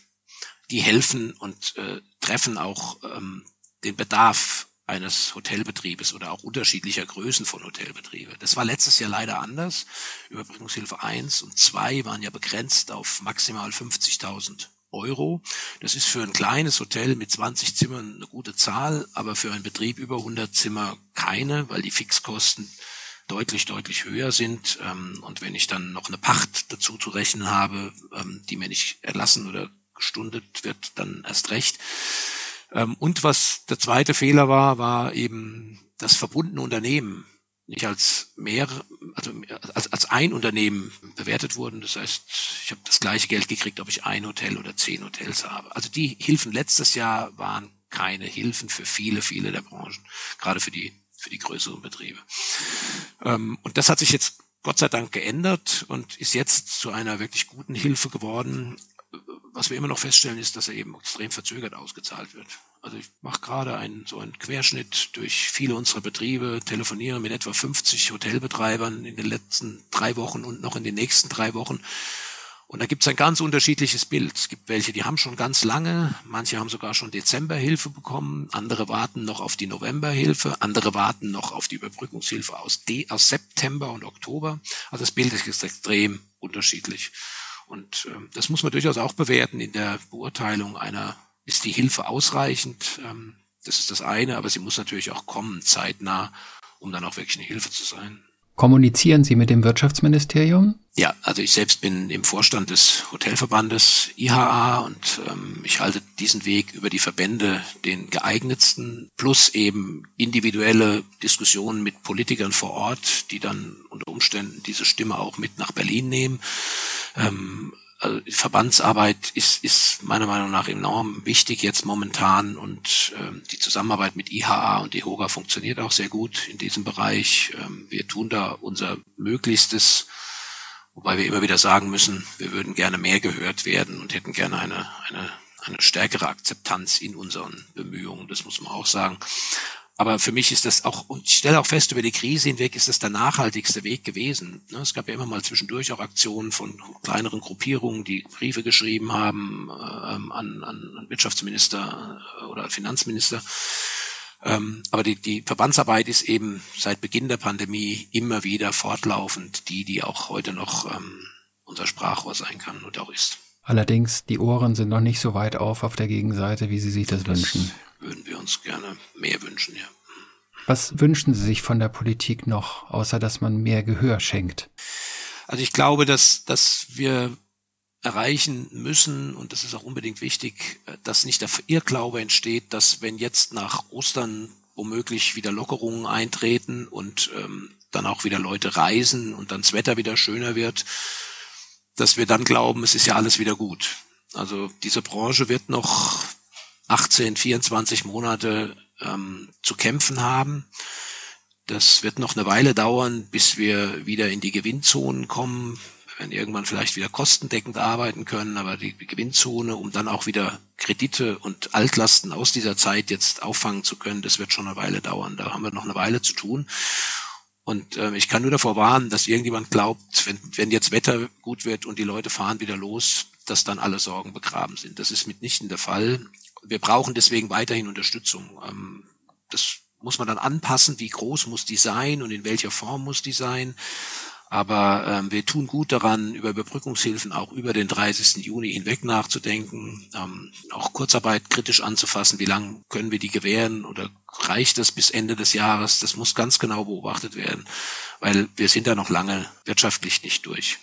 Die 0.70 0.80
helfen 0.80 1.32
und 1.32 1.76
äh, 1.76 2.00
treffen 2.20 2.58
auch 2.58 2.98
ähm, 3.04 3.44
den 3.86 3.96
Bedarf 3.96 4.68
eines 4.86 5.34
Hotelbetriebes 5.34 6.14
oder 6.14 6.30
auch 6.30 6.42
unterschiedlicher 6.42 7.04
Größen 7.04 7.46
von 7.46 7.64
Hotelbetriebe. 7.64 8.36
Das 8.38 8.56
war 8.56 8.64
letztes 8.64 8.98
Jahr 8.98 9.10
leider 9.10 9.40
anders. 9.40 9.86
Überbrückungshilfe 10.30 11.02
1 11.02 11.42
und 11.42 11.58
2 11.58 12.04
waren 12.04 12.22
ja 12.22 12.30
begrenzt 12.30 12.92
auf 12.92 13.22
maximal 13.22 13.70
50.000 13.70 14.68
Euro. 14.92 15.42
Das 15.80 15.94
ist 15.94 16.06
für 16.06 16.22
ein 16.22 16.32
kleines 16.32 16.78
Hotel 16.78 17.16
mit 17.16 17.30
20 17.30 17.76
Zimmern 17.76 18.16
eine 18.16 18.26
gute 18.26 18.54
Zahl, 18.54 19.08
aber 19.12 19.34
für 19.34 19.52
einen 19.52 19.64
Betrieb 19.64 19.98
über 19.98 20.18
100 20.18 20.54
Zimmer 20.54 20.96
keine, 21.14 21.68
weil 21.68 21.82
die 21.82 21.90
Fixkosten 21.90 22.70
deutlich, 23.26 23.64
deutlich 23.64 24.04
höher 24.04 24.30
sind. 24.30 24.78
Ähm, 24.82 25.18
und 25.22 25.42
wenn 25.42 25.54
ich 25.54 25.66
dann 25.66 25.92
noch 25.92 26.06
eine 26.08 26.18
Pacht 26.18 26.72
dazu 26.72 26.96
zu 26.96 27.10
rechnen 27.10 27.50
habe, 27.50 27.92
ähm, 28.14 28.42
die 28.48 28.56
mir 28.56 28.68
nicht 28.68 28.98
erlassen 29.02 29.48
oder 29.48 29.68
gestundet 29.96 30.62
wird, 30.62 30.92
dann 30.96 31.24
erst 31.26 31.50
recht. 31.50 31.78
Ähm, 32.72 32.96
und 32.98 33.22
was 33.24 33.64
der 33.66 33.78
zweite 33.78 34.14
Fehler 34.14 34.48
war, 34.48 34.78
war 34.78 35.14
eben 35.14 35.80
das 35.98 36.16
verbundene 36.16 36.60
Unternehmen 36.60 37.26
nicht 37.68 37.84
als 37.84 38.32
mehr, 38.36 38.68
also 39.14 39.32
als, 39.74 39.92
als 39.92 40.04
ein 40.06 40.32
Unternehmen 40.32 40.92
bewertet 41.16 41.56
wurden. 41.56 41.80
Das 41.80 41.96
heißt, 41.96 42.22
ich 42.62 42.70
habe 42.70 42.80
das 42.84 43.00
gleiche 43.00 43.26
Geld 43.26 43.48
gekriegt, 43.48 43.80
ob 43.80 43.88
ich 43.88 44.04
ein 44.04 44.26
Hotel 44.26 44.56
oder 44.56 44.76
zehn 44.76 45.04
Hotels 45.04 45.48
habe. 45.48 45.74
Also 45.74 45.88
die 45.88 46.16
Hilfen 46.20 46.52
letztes 46.52 46.94
Jahr 46.94 47.36
waren 47.36 47.70
keine 47.90 48.24
Hilfen 48.24 48.68
für 48.68 48.86
viele, 48.86 49.20
viele 49.20 49.50
der 49.50 49.62
Branchen, 49.62 50.04
gerade 50.38 50.60
für 50.60 50.70
die 50.70 50.92
für 51.16 51.30
die 51.30 51.38
größeren 51.38 51.80
Betriebe. 51.80 52.18
Ähm, 53.24 53.58
und 53.62 53.78
das 53.78 53.88
hat 53.88 53.98
sich 53.98 54.12
jetzt 54.12 54.42
Gott 54.62 54.78
sei 54.78 54.88
Dank 54.88 55.12
geändert 55.12 55.84
und 55.88 56.16
ist 56.18 56.34
jetzt 56.34 56.80
zu 56.80 56.90
einer 56.90 57.18
wirklich 57.18 57.46
guten 57.46 57.74
Hilfe 57.74 58.10
geworden. 58.10 58.76
Was 59.56 59.70
wir 59.70 59.78
immer 59.78 59.88
noch 59.88 59.98
feststellen, 59.98 60.36
ist, 60.36 60.54
dass 60.56 60.68
er 60.68 60.74
eben 60.74 60.94
extrem 60.96 61.30
verzögert 61.30 61.72
ausgezahlt 61.72 62.34
wird. 62.34 62.46
Also 62.82 62.98
ich 62.98 63.06
mache 63.22 63.40
gerade 63.40 63.78
einen, 63.78 64.04
so 64.04 64.18
einen 64.20 64.38
Querschnitt 64.38 65.16
durch 65.16 65.48
viele 65.50 65.74
unserer 65.74 66.02
Betriebe, 66.02 66.60
telefoniere 66.62 67.20
mit 67.20 67.32
etwa 67.32 67.54
50 67.54 68.10
Hotelbetreibern 68.10 69.06
in 69.06 69.16
den 69.16 69.24
letzten 69.24 69.82
drei 69.90 70.14
Wochen 70.16 70.44
und 70.44 70.60
noch 70.60 70.76
in 70.76 70.84
den 70.84 70.94
nächsten 70.94 71.30
drei 71.30 71.54
Wochen. 71.54 71.80
Und 72.66 72.80
da 72.80 72.86
gibt 72.86 73.02
es 73.02 73.08
ein 73.08 73.16
ganz 73.16 73.40
unterschiedliches 73.40 74.04
Bild. 74.04 74.36
Es 74.36 74.50
gibt 74.50 74.68
welche, 74.68 74.92
die 74.92 75.04
haben 75.04 75.16
schon 75.16 75.36
ganz 75.36 75.64
lange, 75.64 76.14
manche 76.24 76.58
haben 76.58 76.68
sogar 76.68 76.92
schon 76.92 77.10
Dezemberhilfe 77.10 77.88
bekommen, 77.88 78.50
andere 78.52 78.90
warten 78.90 79.24
noch 79.24 79.40
auf 79.40 79.56
die 79.56 79.68
Novemberhilfe, 79.68 80.60
andere 80.60 80.92
warten 80.92 81.30
noch 81.30 81.52
auf 81.52 81.66
die 81.66 81.76
Überbrückungshilfe 81.76 82.58
aus, 82.58 82.84
De 82.84 83.08
aus 83.08 83.30
September 83.30 83.90
und 83.90 84.04
Oktober. 84.04 84.60
Also 84.90 85.02
das 85.02 85.12
Bild 85.12 85.32
ist 85.32 85.64
extrem 85.64 86.20
unterschiedlich. 86.40 87.12
Und 87.66 88.06
äh, 88.10 88.28
das 88.34 88.48
muss 88.48 88.62
man 88.62 88.72
durchaus 88.72 88.98
auch 88.98 89.12
bewerten 89.12 89.60
in 89.60 89.72
der 89.72 89.98
Beurteilung 90.10 90.76
einer 90.76 91.16
ist 91.44 91.64
die 91.64 91.72
Hilfe 91.72 92.08
ausreichend? 92.08 93.00
Ähm, 93.04 93.34
das 93.64 93.78
ist 93.78 93.90
das 93.90 94.02
eine, 94.02 94.36
aber 94.36 94.48
sie 94.48 94.58
muss 94.58 94.78
natürlich 94.78 95.10
auch 95.10 95.26
kommen, 95.26 95.62
zeitnah, 95.62 96.32
um 96.78 96.92
dann 96.92 97.04
auch 97.04 97.16
wirklich 97.16 97.38
eine 97.38 97.46
Hilfe 97.46 97.70
zu 97.70 97.84
sein. 97.84 98.22
Kommunizieren 98.56 99.22
Sie 99.22 99.36
mit 99.36 99.50
dem 99.50 99.62
Wirtschaftsministerium? 99.62 100.76
Ja, 100.96 101.14
also 101.20 101.42
ich 101.42 101.52
selbst 101.52 101.82
bin 101.82 102.08
im 102.08 102.24
Vorstand 102.24 102.70
des 102.70 103.04
Hotelverbandes 103.12 104.12
IHA 104.16 104.78
und 104.78 105.20
ähm, 105.28 105.60
ich 105.62 105.80
halte 105.80 106.00
diesen 106.18 106.46
Weg 106.46 106.72
über 106.72 106.88
die 106.88 106.98
Verbände 106.98 107.62
den 107.84 108.08
geeignetsten, 108.08 109.10
plus 109.18 109.50
eben 109.50 110.04
individuelle 110.16 111.04
Diskussionen 111.22 111.82
mit 111.82 112.02
Politikern 112.02 112.50
vor 112.50 112.70
Ort, 112.70 113.30
die 113.30 113.40
dann 113.40 113.76
unter 113.90 114.08
Umständen 114.08 114.62
diese 114.62 114.86
Stimme 114.86 115.18
auch 115.18 115.36
mit 115.36 115.58
nach 115.58 115.72
Berlin 115.72 116.08
nehmen. 116.08 116.40
Ähm, 117.16 117.72
also 117.98 118.20
Verbandsarbeit 118.28 119.30
ist, 119.34 119.64
ist 119.64 120.02
meiner 120.02 120.26
Meinung 120.26 120.50
nach 120.50 120.68
enorm 120.68 121.24
wichtig 121.24 121.62
jetzt 121.62 121.86
momentan 121.86 122.56
und 122.56 123.14
ähm, 123.18 123.42
die 123.50 123.58
Zusammenarbeit 123.58 124.16
mit 124.16 124.30
IHA 124.30 124.78
und 124.78 124.92
DEHOGA 124.92 125.28
funktioniert 125.28 125.80
auch 125.80 125.92
sehr 125.92 126.10
gut 126.10 126.46
in 126.48 126.58
diesem 126.58 126.84
Bereich. 126.84 127.54
Ähm, 127.58 127.86
wir 127.88 128.06
tun 128.06 128.28
da 128.28 128.50
unser 128.50 128.98
Möglichstes, 129.16 130.08
wobei 130.94 131.16
wir 131.16 131.24
immer 131.24 131.40
wieder 131.40 131.56
sagen 131.56 131.88
müssen, 131.88 132.26
wir 132.36 132.52
würden 132.52 132.74
gerne 132.74 132.98
mehr 132.98 133.20
gehört 133.20 133.64
werden 133.64 134.00
und 134.00 134.12
hätten 134.12 134.34
gerne 134.34 134.58
eine, 134.58 134.86
eine, 135.08 135.30
eine 135.62 135.80
stärkere 135.80 136.28
Akzeptanz 136.28 137.00
in 137.00 137.16
unseren 137.16 137.64
Bemühungen. 137.74 138.28
Das 138.28 138.44
muss 138.44 138.60
man 138.60 138.72
auch 138.72 138.86
sagen. 138.86 139.18
Aber 139.98 140.18
für 140.18 140.32
mich 140.32 140.52
ist 140.52 140.66
das 140.66 140.84
auch, 140.84 141.08
und 141.08 141.24
ich 141.24 141.36
stelle 141.36 141.58
auch 141.58 141.66
fest, 141.66 141.92
über 141.92 142.02
die 142.02 142.12
Krise 142.12 142.50
hinweg 142.50 142.76
ist 142.76 142.88
das 142.88 142.98
der 142.98 143.08
nachhaltigste 143.08 143.82
Weg 143.82 144.04
gewesen. 144.04 144.60
Ne, 144.70 144.78
es 144.78 144.92
gab 144.92 145.08
ja 145.08 145.14
immer 145.14 145.24
mal 145.24 145.42
zwischendurch 145.42 145.90
auch 145.90 146.00
Aktionen 146.00 146.52
von 146.52 146.78
kleineren 147.02 147.40
Gruppierungen, 147.40 148.04
die 148.04 148.26
Briefe 148.36 148.62
geschrieben 148.62 149.12
haben 149.12 149.70
ähm, 149.70 150.32
an, 150.32 150.62
an 150.64 151.06
Wirtschaftsminister 151.08 152.20
äh, 152.40 152.44
oder 152.44 152.68
Finanzminister 152.68 153.42
Ähm, 154.44 154.82
aber 154.90 155.02
die, 155.02 155.16
die 155.16 155.42
Verbandsarbeit 155.42 156.08
ist 156.08 156.22
eben 156.22 156.62
seit 156.76 157.00
Beginn 157.00 157.28
der 157.28 157.38
Pandemie 157.38 158.06
immer 158.12 158.44
wieder 158.44 158.72
fortlaufend 158.72 159.68
die, 159.70 159.84
die 159.84 160.02
auch 160.02 160.28
heute 160.28 160.52
noch 160.52 160.94
ähm, 160.94 161.26
unser 161.64 161.86
Sprachrohr 161.86 162.34
sein 162.34 162.58
kann 162.58 162.82
und 162.84 162.98
auch 162.98 163.10
ist. 163.10 163.38
Allerdings, 163.62 164.24
die 164.24 164.38
Ohren 164.38 164.76
sind 164.76 164.90
noch 164.90 165.00
nicht 165.00 165.18
so 165.18 165.34
weit 165.34 165.56
auf 165.56 165.82
auf 165.82 165.96
der 165.96 166.06
Gegenseite, 166.06 166.70
wie 166.70 166.78
Sie 166.78 166.90
sich 166.90 167.08
das, 167.08 167.24
das 167.24 167.38
wünschen. 167.38 167.72
Würden 167.98 168.26
wir 168.26 168.38
uns 168.38 168.62
gerne 168.62 168.96
mehr 169.14 169.40
wünschen, 169.42 169.76
ja. 169.76 169.88
Was 170.66 170.98
wünschen 170.98 171.34
Sie 171.34 171.44
sich 171.44 171.62
von 171.62 171.78
der 171.78 171.88
Politik 171.88 172.46
noch, 172.46 172.90
außer 172.90 173.18
dass 173.18 173.40
man 173.40 173.56
mehr 173.56 173.82
Gehör 173.82 174.18
schenkt? 174.20 174.68
Also 175.46 175.62
ich 175.62 175.72
glaube, 175.72 176.06
dass, 176.06 176.44
dass 176.44 176.86
wir 176.96 177.36
erreichen 178.02 178.68
müssen, 178.72 179.34
und 179.34 179.52
das 179.52 179.64
ist 179.64 179.74
auch 179.74 179.82
unbedingt 179.82 180.20
wichtig, 180.20 180.80
dass 181.04 181.24
nicht 181.24 181.40
der 181.40 181.48
Irrglaube 181.66 182.20
entsteht, 182.20 182.72
dass 182.72 183.00
wenn 183.00 183.18
jetzt 183.18 183.52
nach 183.52 183.90
Ostern 183.90 184.50
womöglich 184.74 185.36
wieder 185.36 185.52
Lockerungen 185.52 186.06
eintreten 186.06 186.86
und 186.86 187.30
ähm, 187.34 187.70
dann 187.90 188.06
auch 188.06 188.24
wieder 188.24 188.38
Leute 188.38 188.76
reisen 188.76 189.34
und 189.34 189.50
dann 189.50 189.62
das 189.62 189.72
Wetter 189.72 189.96
wieder 189.96 190.16
schöner 190.16 190.54
wird, 190.54 190.84
dass 191.96 192.16
wir 192.16 192.26
dann 192.26 192.44
glauben, 192.44 192.84
es 192.84 192.94
ist 192.94 193.06
ja 193.06 193.14
alles 193.14 193.38
wieder 193.38 193.56
gut. 193.56 193.96
Also 194.34 194.70
diese 194.82 195.00
Branche 195.00 195.48
wird 195.48 195.70
noch 195.70 196.22
18, 196.88 197.36
24 197.36 198.04
Monate 198.04 198.76
ähm, 199.00 199.48
zu 199.62 199.74
kämpfen 199.74 200.20
haben. 200.20 200.66
Das 201.66 202.02
wird 202.02 202.18
noch 202.18 202.36
eine 202.36 202.46
Weile 202.46 202.74
dauern, 202.74 203.26
bis 203.30 203.56
wir 203.56 204.06
wieder 204.06 204.30
in 204.30 204.40
die 204.40 204.52
Gewinnzonen 204.52 205.26
kommen. 205.26 205.78
Werden 206.18 206.32
irgendwann 206.32 206.64
vielleicht 206.64 206.96
wieder 206.96 207.08
kostendeckend 207.08 207.76
arbeiten 207.76 208.24
können, 208.24 208.56
aber 208.56 208.76
die 208.76 208.96
Gewinnzone, 208.96 209.76
um 209.76 209.90
dann 209.90 210.08
auch 210.08 210.24
wieder 210.24 210.60
Kredite 210.78 211.38
und 211.38 211.74
Altlasten 211.74 212.32
aus 212.32 212.52
dieser 212.52 212.76
Zeit 212.76 213.10
jetzt 213.10 213.42
auffangen 213.42 213.84
zu 213.84 213.96
können, 213.96 214.22
das 214.22 214.38
wird 214.38 214.52
schon 214.52 214.66
eine 214.66 214.76
Weile 214.76 215.02
dauern. 215.02 215.36
Da 215.36 215.52
haben 215.52 215.62
wir 215.62 215.72
noch 215.72 215.84
eine 215.84 215.94
Weile 215.94 216.22
zu 216.22 216.32
tun. 216.32 216.68
Und 217.64 217.96
äh, 217.96 218.16
ich 218.16 218.28
kann 218.28 218.42
nur 218.42 218.52
davor 218.52 218.76
warnen, 218.76 219.10
dass 219.10 219.26
irgendjemand 219.26 219.70
glaubt, 219.70 220.24
wenn, 220.26 220.38
wenn 220.54 220.70
jetzt 220.70 220.92
Wetter 220.92 221.28
gut 221.42 221.64
wird 221.64 221.84
und 221.84 221.98
die 221.98 222.04
Leute 222.04 222.30
fahren 222.30 222.60
wieder 222.60 222.76
los, 222.76 223.26
dass 223.44 223.64
dann 223.64 223.80
alle 223.80 223.98
Sorgen 223.98 224.32
begraben 224.32 224.76
sind. 224.76 225.00
Das 225.00 225.10
ist 225.10 225.26
mitnichten 225.26 225.68
der 225.68 225.78
Fall 225.78 226.24
wir 226.68 226.78
brauchen 226.78 227.14
deswegen 227.14 227.50
weiterhin 227.50 227.88
Unterstützung. 227.88 228.60
Ähm, 228.66 229.04
das 229.50 229.78
muss 230.00 230.18
man 230.18 230.28
dann 230.28 230.38
anpassen, 230.38 231.00
wie 231.00 231.08
groß 231.08 231.46
muss 231.46 231.64
die 231.64 231.76
sein 231.76 232.22
und 232.22 232.30
in 232.30 232.44
welcher 232.44 232.70
Form 232.70 233.04
muss 233.04 233.22
die 233.22 233.32
sein. 233.32 233.74
Aber 234.48 235.04
ähm, 235.08 235.32
wir 235.32 235.44
tun 235.44 235.66
gut 235.66 235.90
daran, 235.90 236.34
über 236.34 236.50
Überbrückungshilfen 236.50 237.32
auch 237.32 237.50
über 237.50 237.72
den 237.72 237.88
30. 237.88 238.44
Juni 238.44 238.72
hinweg 238.72 239.04
nachzudenken, 239.04 240.08
ähm, 240.14 240.52
auch 240.70 240.92
Kurzarbeit 240.92 241.50
kritisch 241.50 241.80
anzufassen. 241.80 242.38
Wie 242.38 242.44
lange 242.44 242.80
können 242.88 243.10
wir 243.10 243.18
die 243.18 243.28
gewähren 243.28 243.84
oder 243.84 244.08
reicht 244.42 244.78
das 244.78 244.92
bis 244.92 245.10
Ende 245.10 245.34
des 245.34 245.52
Jahres? 245.52 245.98
Das 245.98 246.16
muss 246.16 246.36
ganz 246.36 246.60
genau 246.60 246.84
beobachtet 246.84 247.34
werden, 247.34 247.64
weil 248.20 248.48
wir 248.54 248.68
sind 248.68 248.86
da 248.86 248.94
noch 248.94 249.10
lange 249.10 249.46
wirtschaftlich 249.64 250.22
nicht 250.22 250.46
durch. 250.46 250.78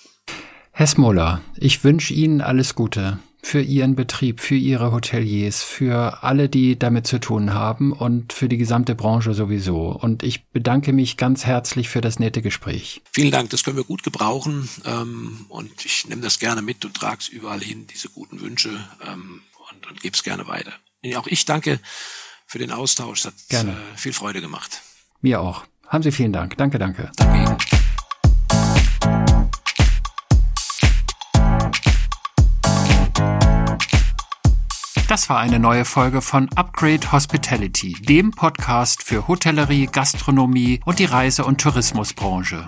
Herr 0.71 0.87
Smoller, 0.87 1.41
ich 1.55 1.85
wünsche 1.85 2.13
Ihnen 2.13 2.41
alles 2.41 2.75
Gute 2.75 3.19
für 3.43 3.61
Ihren 3.61 3.95
Betrieb, 3.95 4.39
für 4.39 4.55
Ihre 4.55 4.91
Hoteliers, 4.91 5.61
für 5.61 6.23
alle, 6.23 6.47
die 6.47 6.79
damit 6.79 7.05
zu 7.05 7.19
tun 7.19 7.53
haben 7.53 7.91
und 7.91 8.31
für 8.31 8.47
die 8.47 8.57
gesamte 8.57 8.95
Branche 8.95 9.33
sowieso. 9.33 9.89
Und 9.89 10.23
ich 10.23 10.45
bedanke 10.47 10.93
mich 10.93 11.17
ganz 11.17 11.45
herzlich 11.45 11.89
für 11.89 12.01
das 12.01 12.19
nette 12.19 12.41
Gespräch. 12.41 13.01
Vielen 13.11 13.31
Dank, 13.31 13.49
das 13.49 13.63
können 13.63 13.75
wir 13.75 13.83
gut 13.83 14.01
gebrauchen 14.01 14.69
ähm, 14.85 15.45
und 15.49 15.85
ich 15.85 16.07
nehme 16.07 16.21
das 16.21 16.39
gerne 16.39 16.61
mit 16.61 16.85
und 16.85 16.95
trage 16.95 17.17
es 17.19 17.27
überall 17.27 17.59
hin, 17.59 17.85
diese 17.93 18.07
guten 18.09 18.39
Wünsche 18.39 18.69
ähm, 19.05 19.41
und, 19.69 19.87
und 19.87 20.01
gebe 20.01 20.15
es 20.15 20.23
gerne 20.23 20.47
weiter. 20.47 20.71
Auch 21.17 21.27
ich 21.27 21.43
danke 21.43 21.81
für 22.47 22.59
den 22.59 22.71
Austausch, 22.71 23.19
es 23.19 23.25
hat 23.25 23.33
gerne. 23.49 23.71
Äh, 23.71 23.97
viel 23.97 24.13
Freude 24.13 24.39
gemacht. 24.39 24.81
Mir 25.21 25.41
auch. 25.41 25.65
Haben 25.87 26.01
Sie 26.01 26.11
vielen 26.11 26.33
Dank. 26.33 26.57
Danke, 26.57 26.79
danke. 26.79 27.11
Danke 27.17 27.57
Das 35.13 35.29
war 35.29 35.37
eine 35.37 35.59
neue 35.59 35.85
Folge 35.85 36.21
von 36.21 36.49
Upgrade 36.55 37.11
Hospitality, 37.11 37.93
dem 38.01 38.31
Podcast 38.31 39.03
für 39.03 39.27
Hotellerie, 39.27 39.85
Gastronomie 39.85 40.79
und 40.85 40.97
die 40.97 41.05
Reise- 41.05 41.45
und 41.45 41.61
Tourismusbranche. 41.61 42.67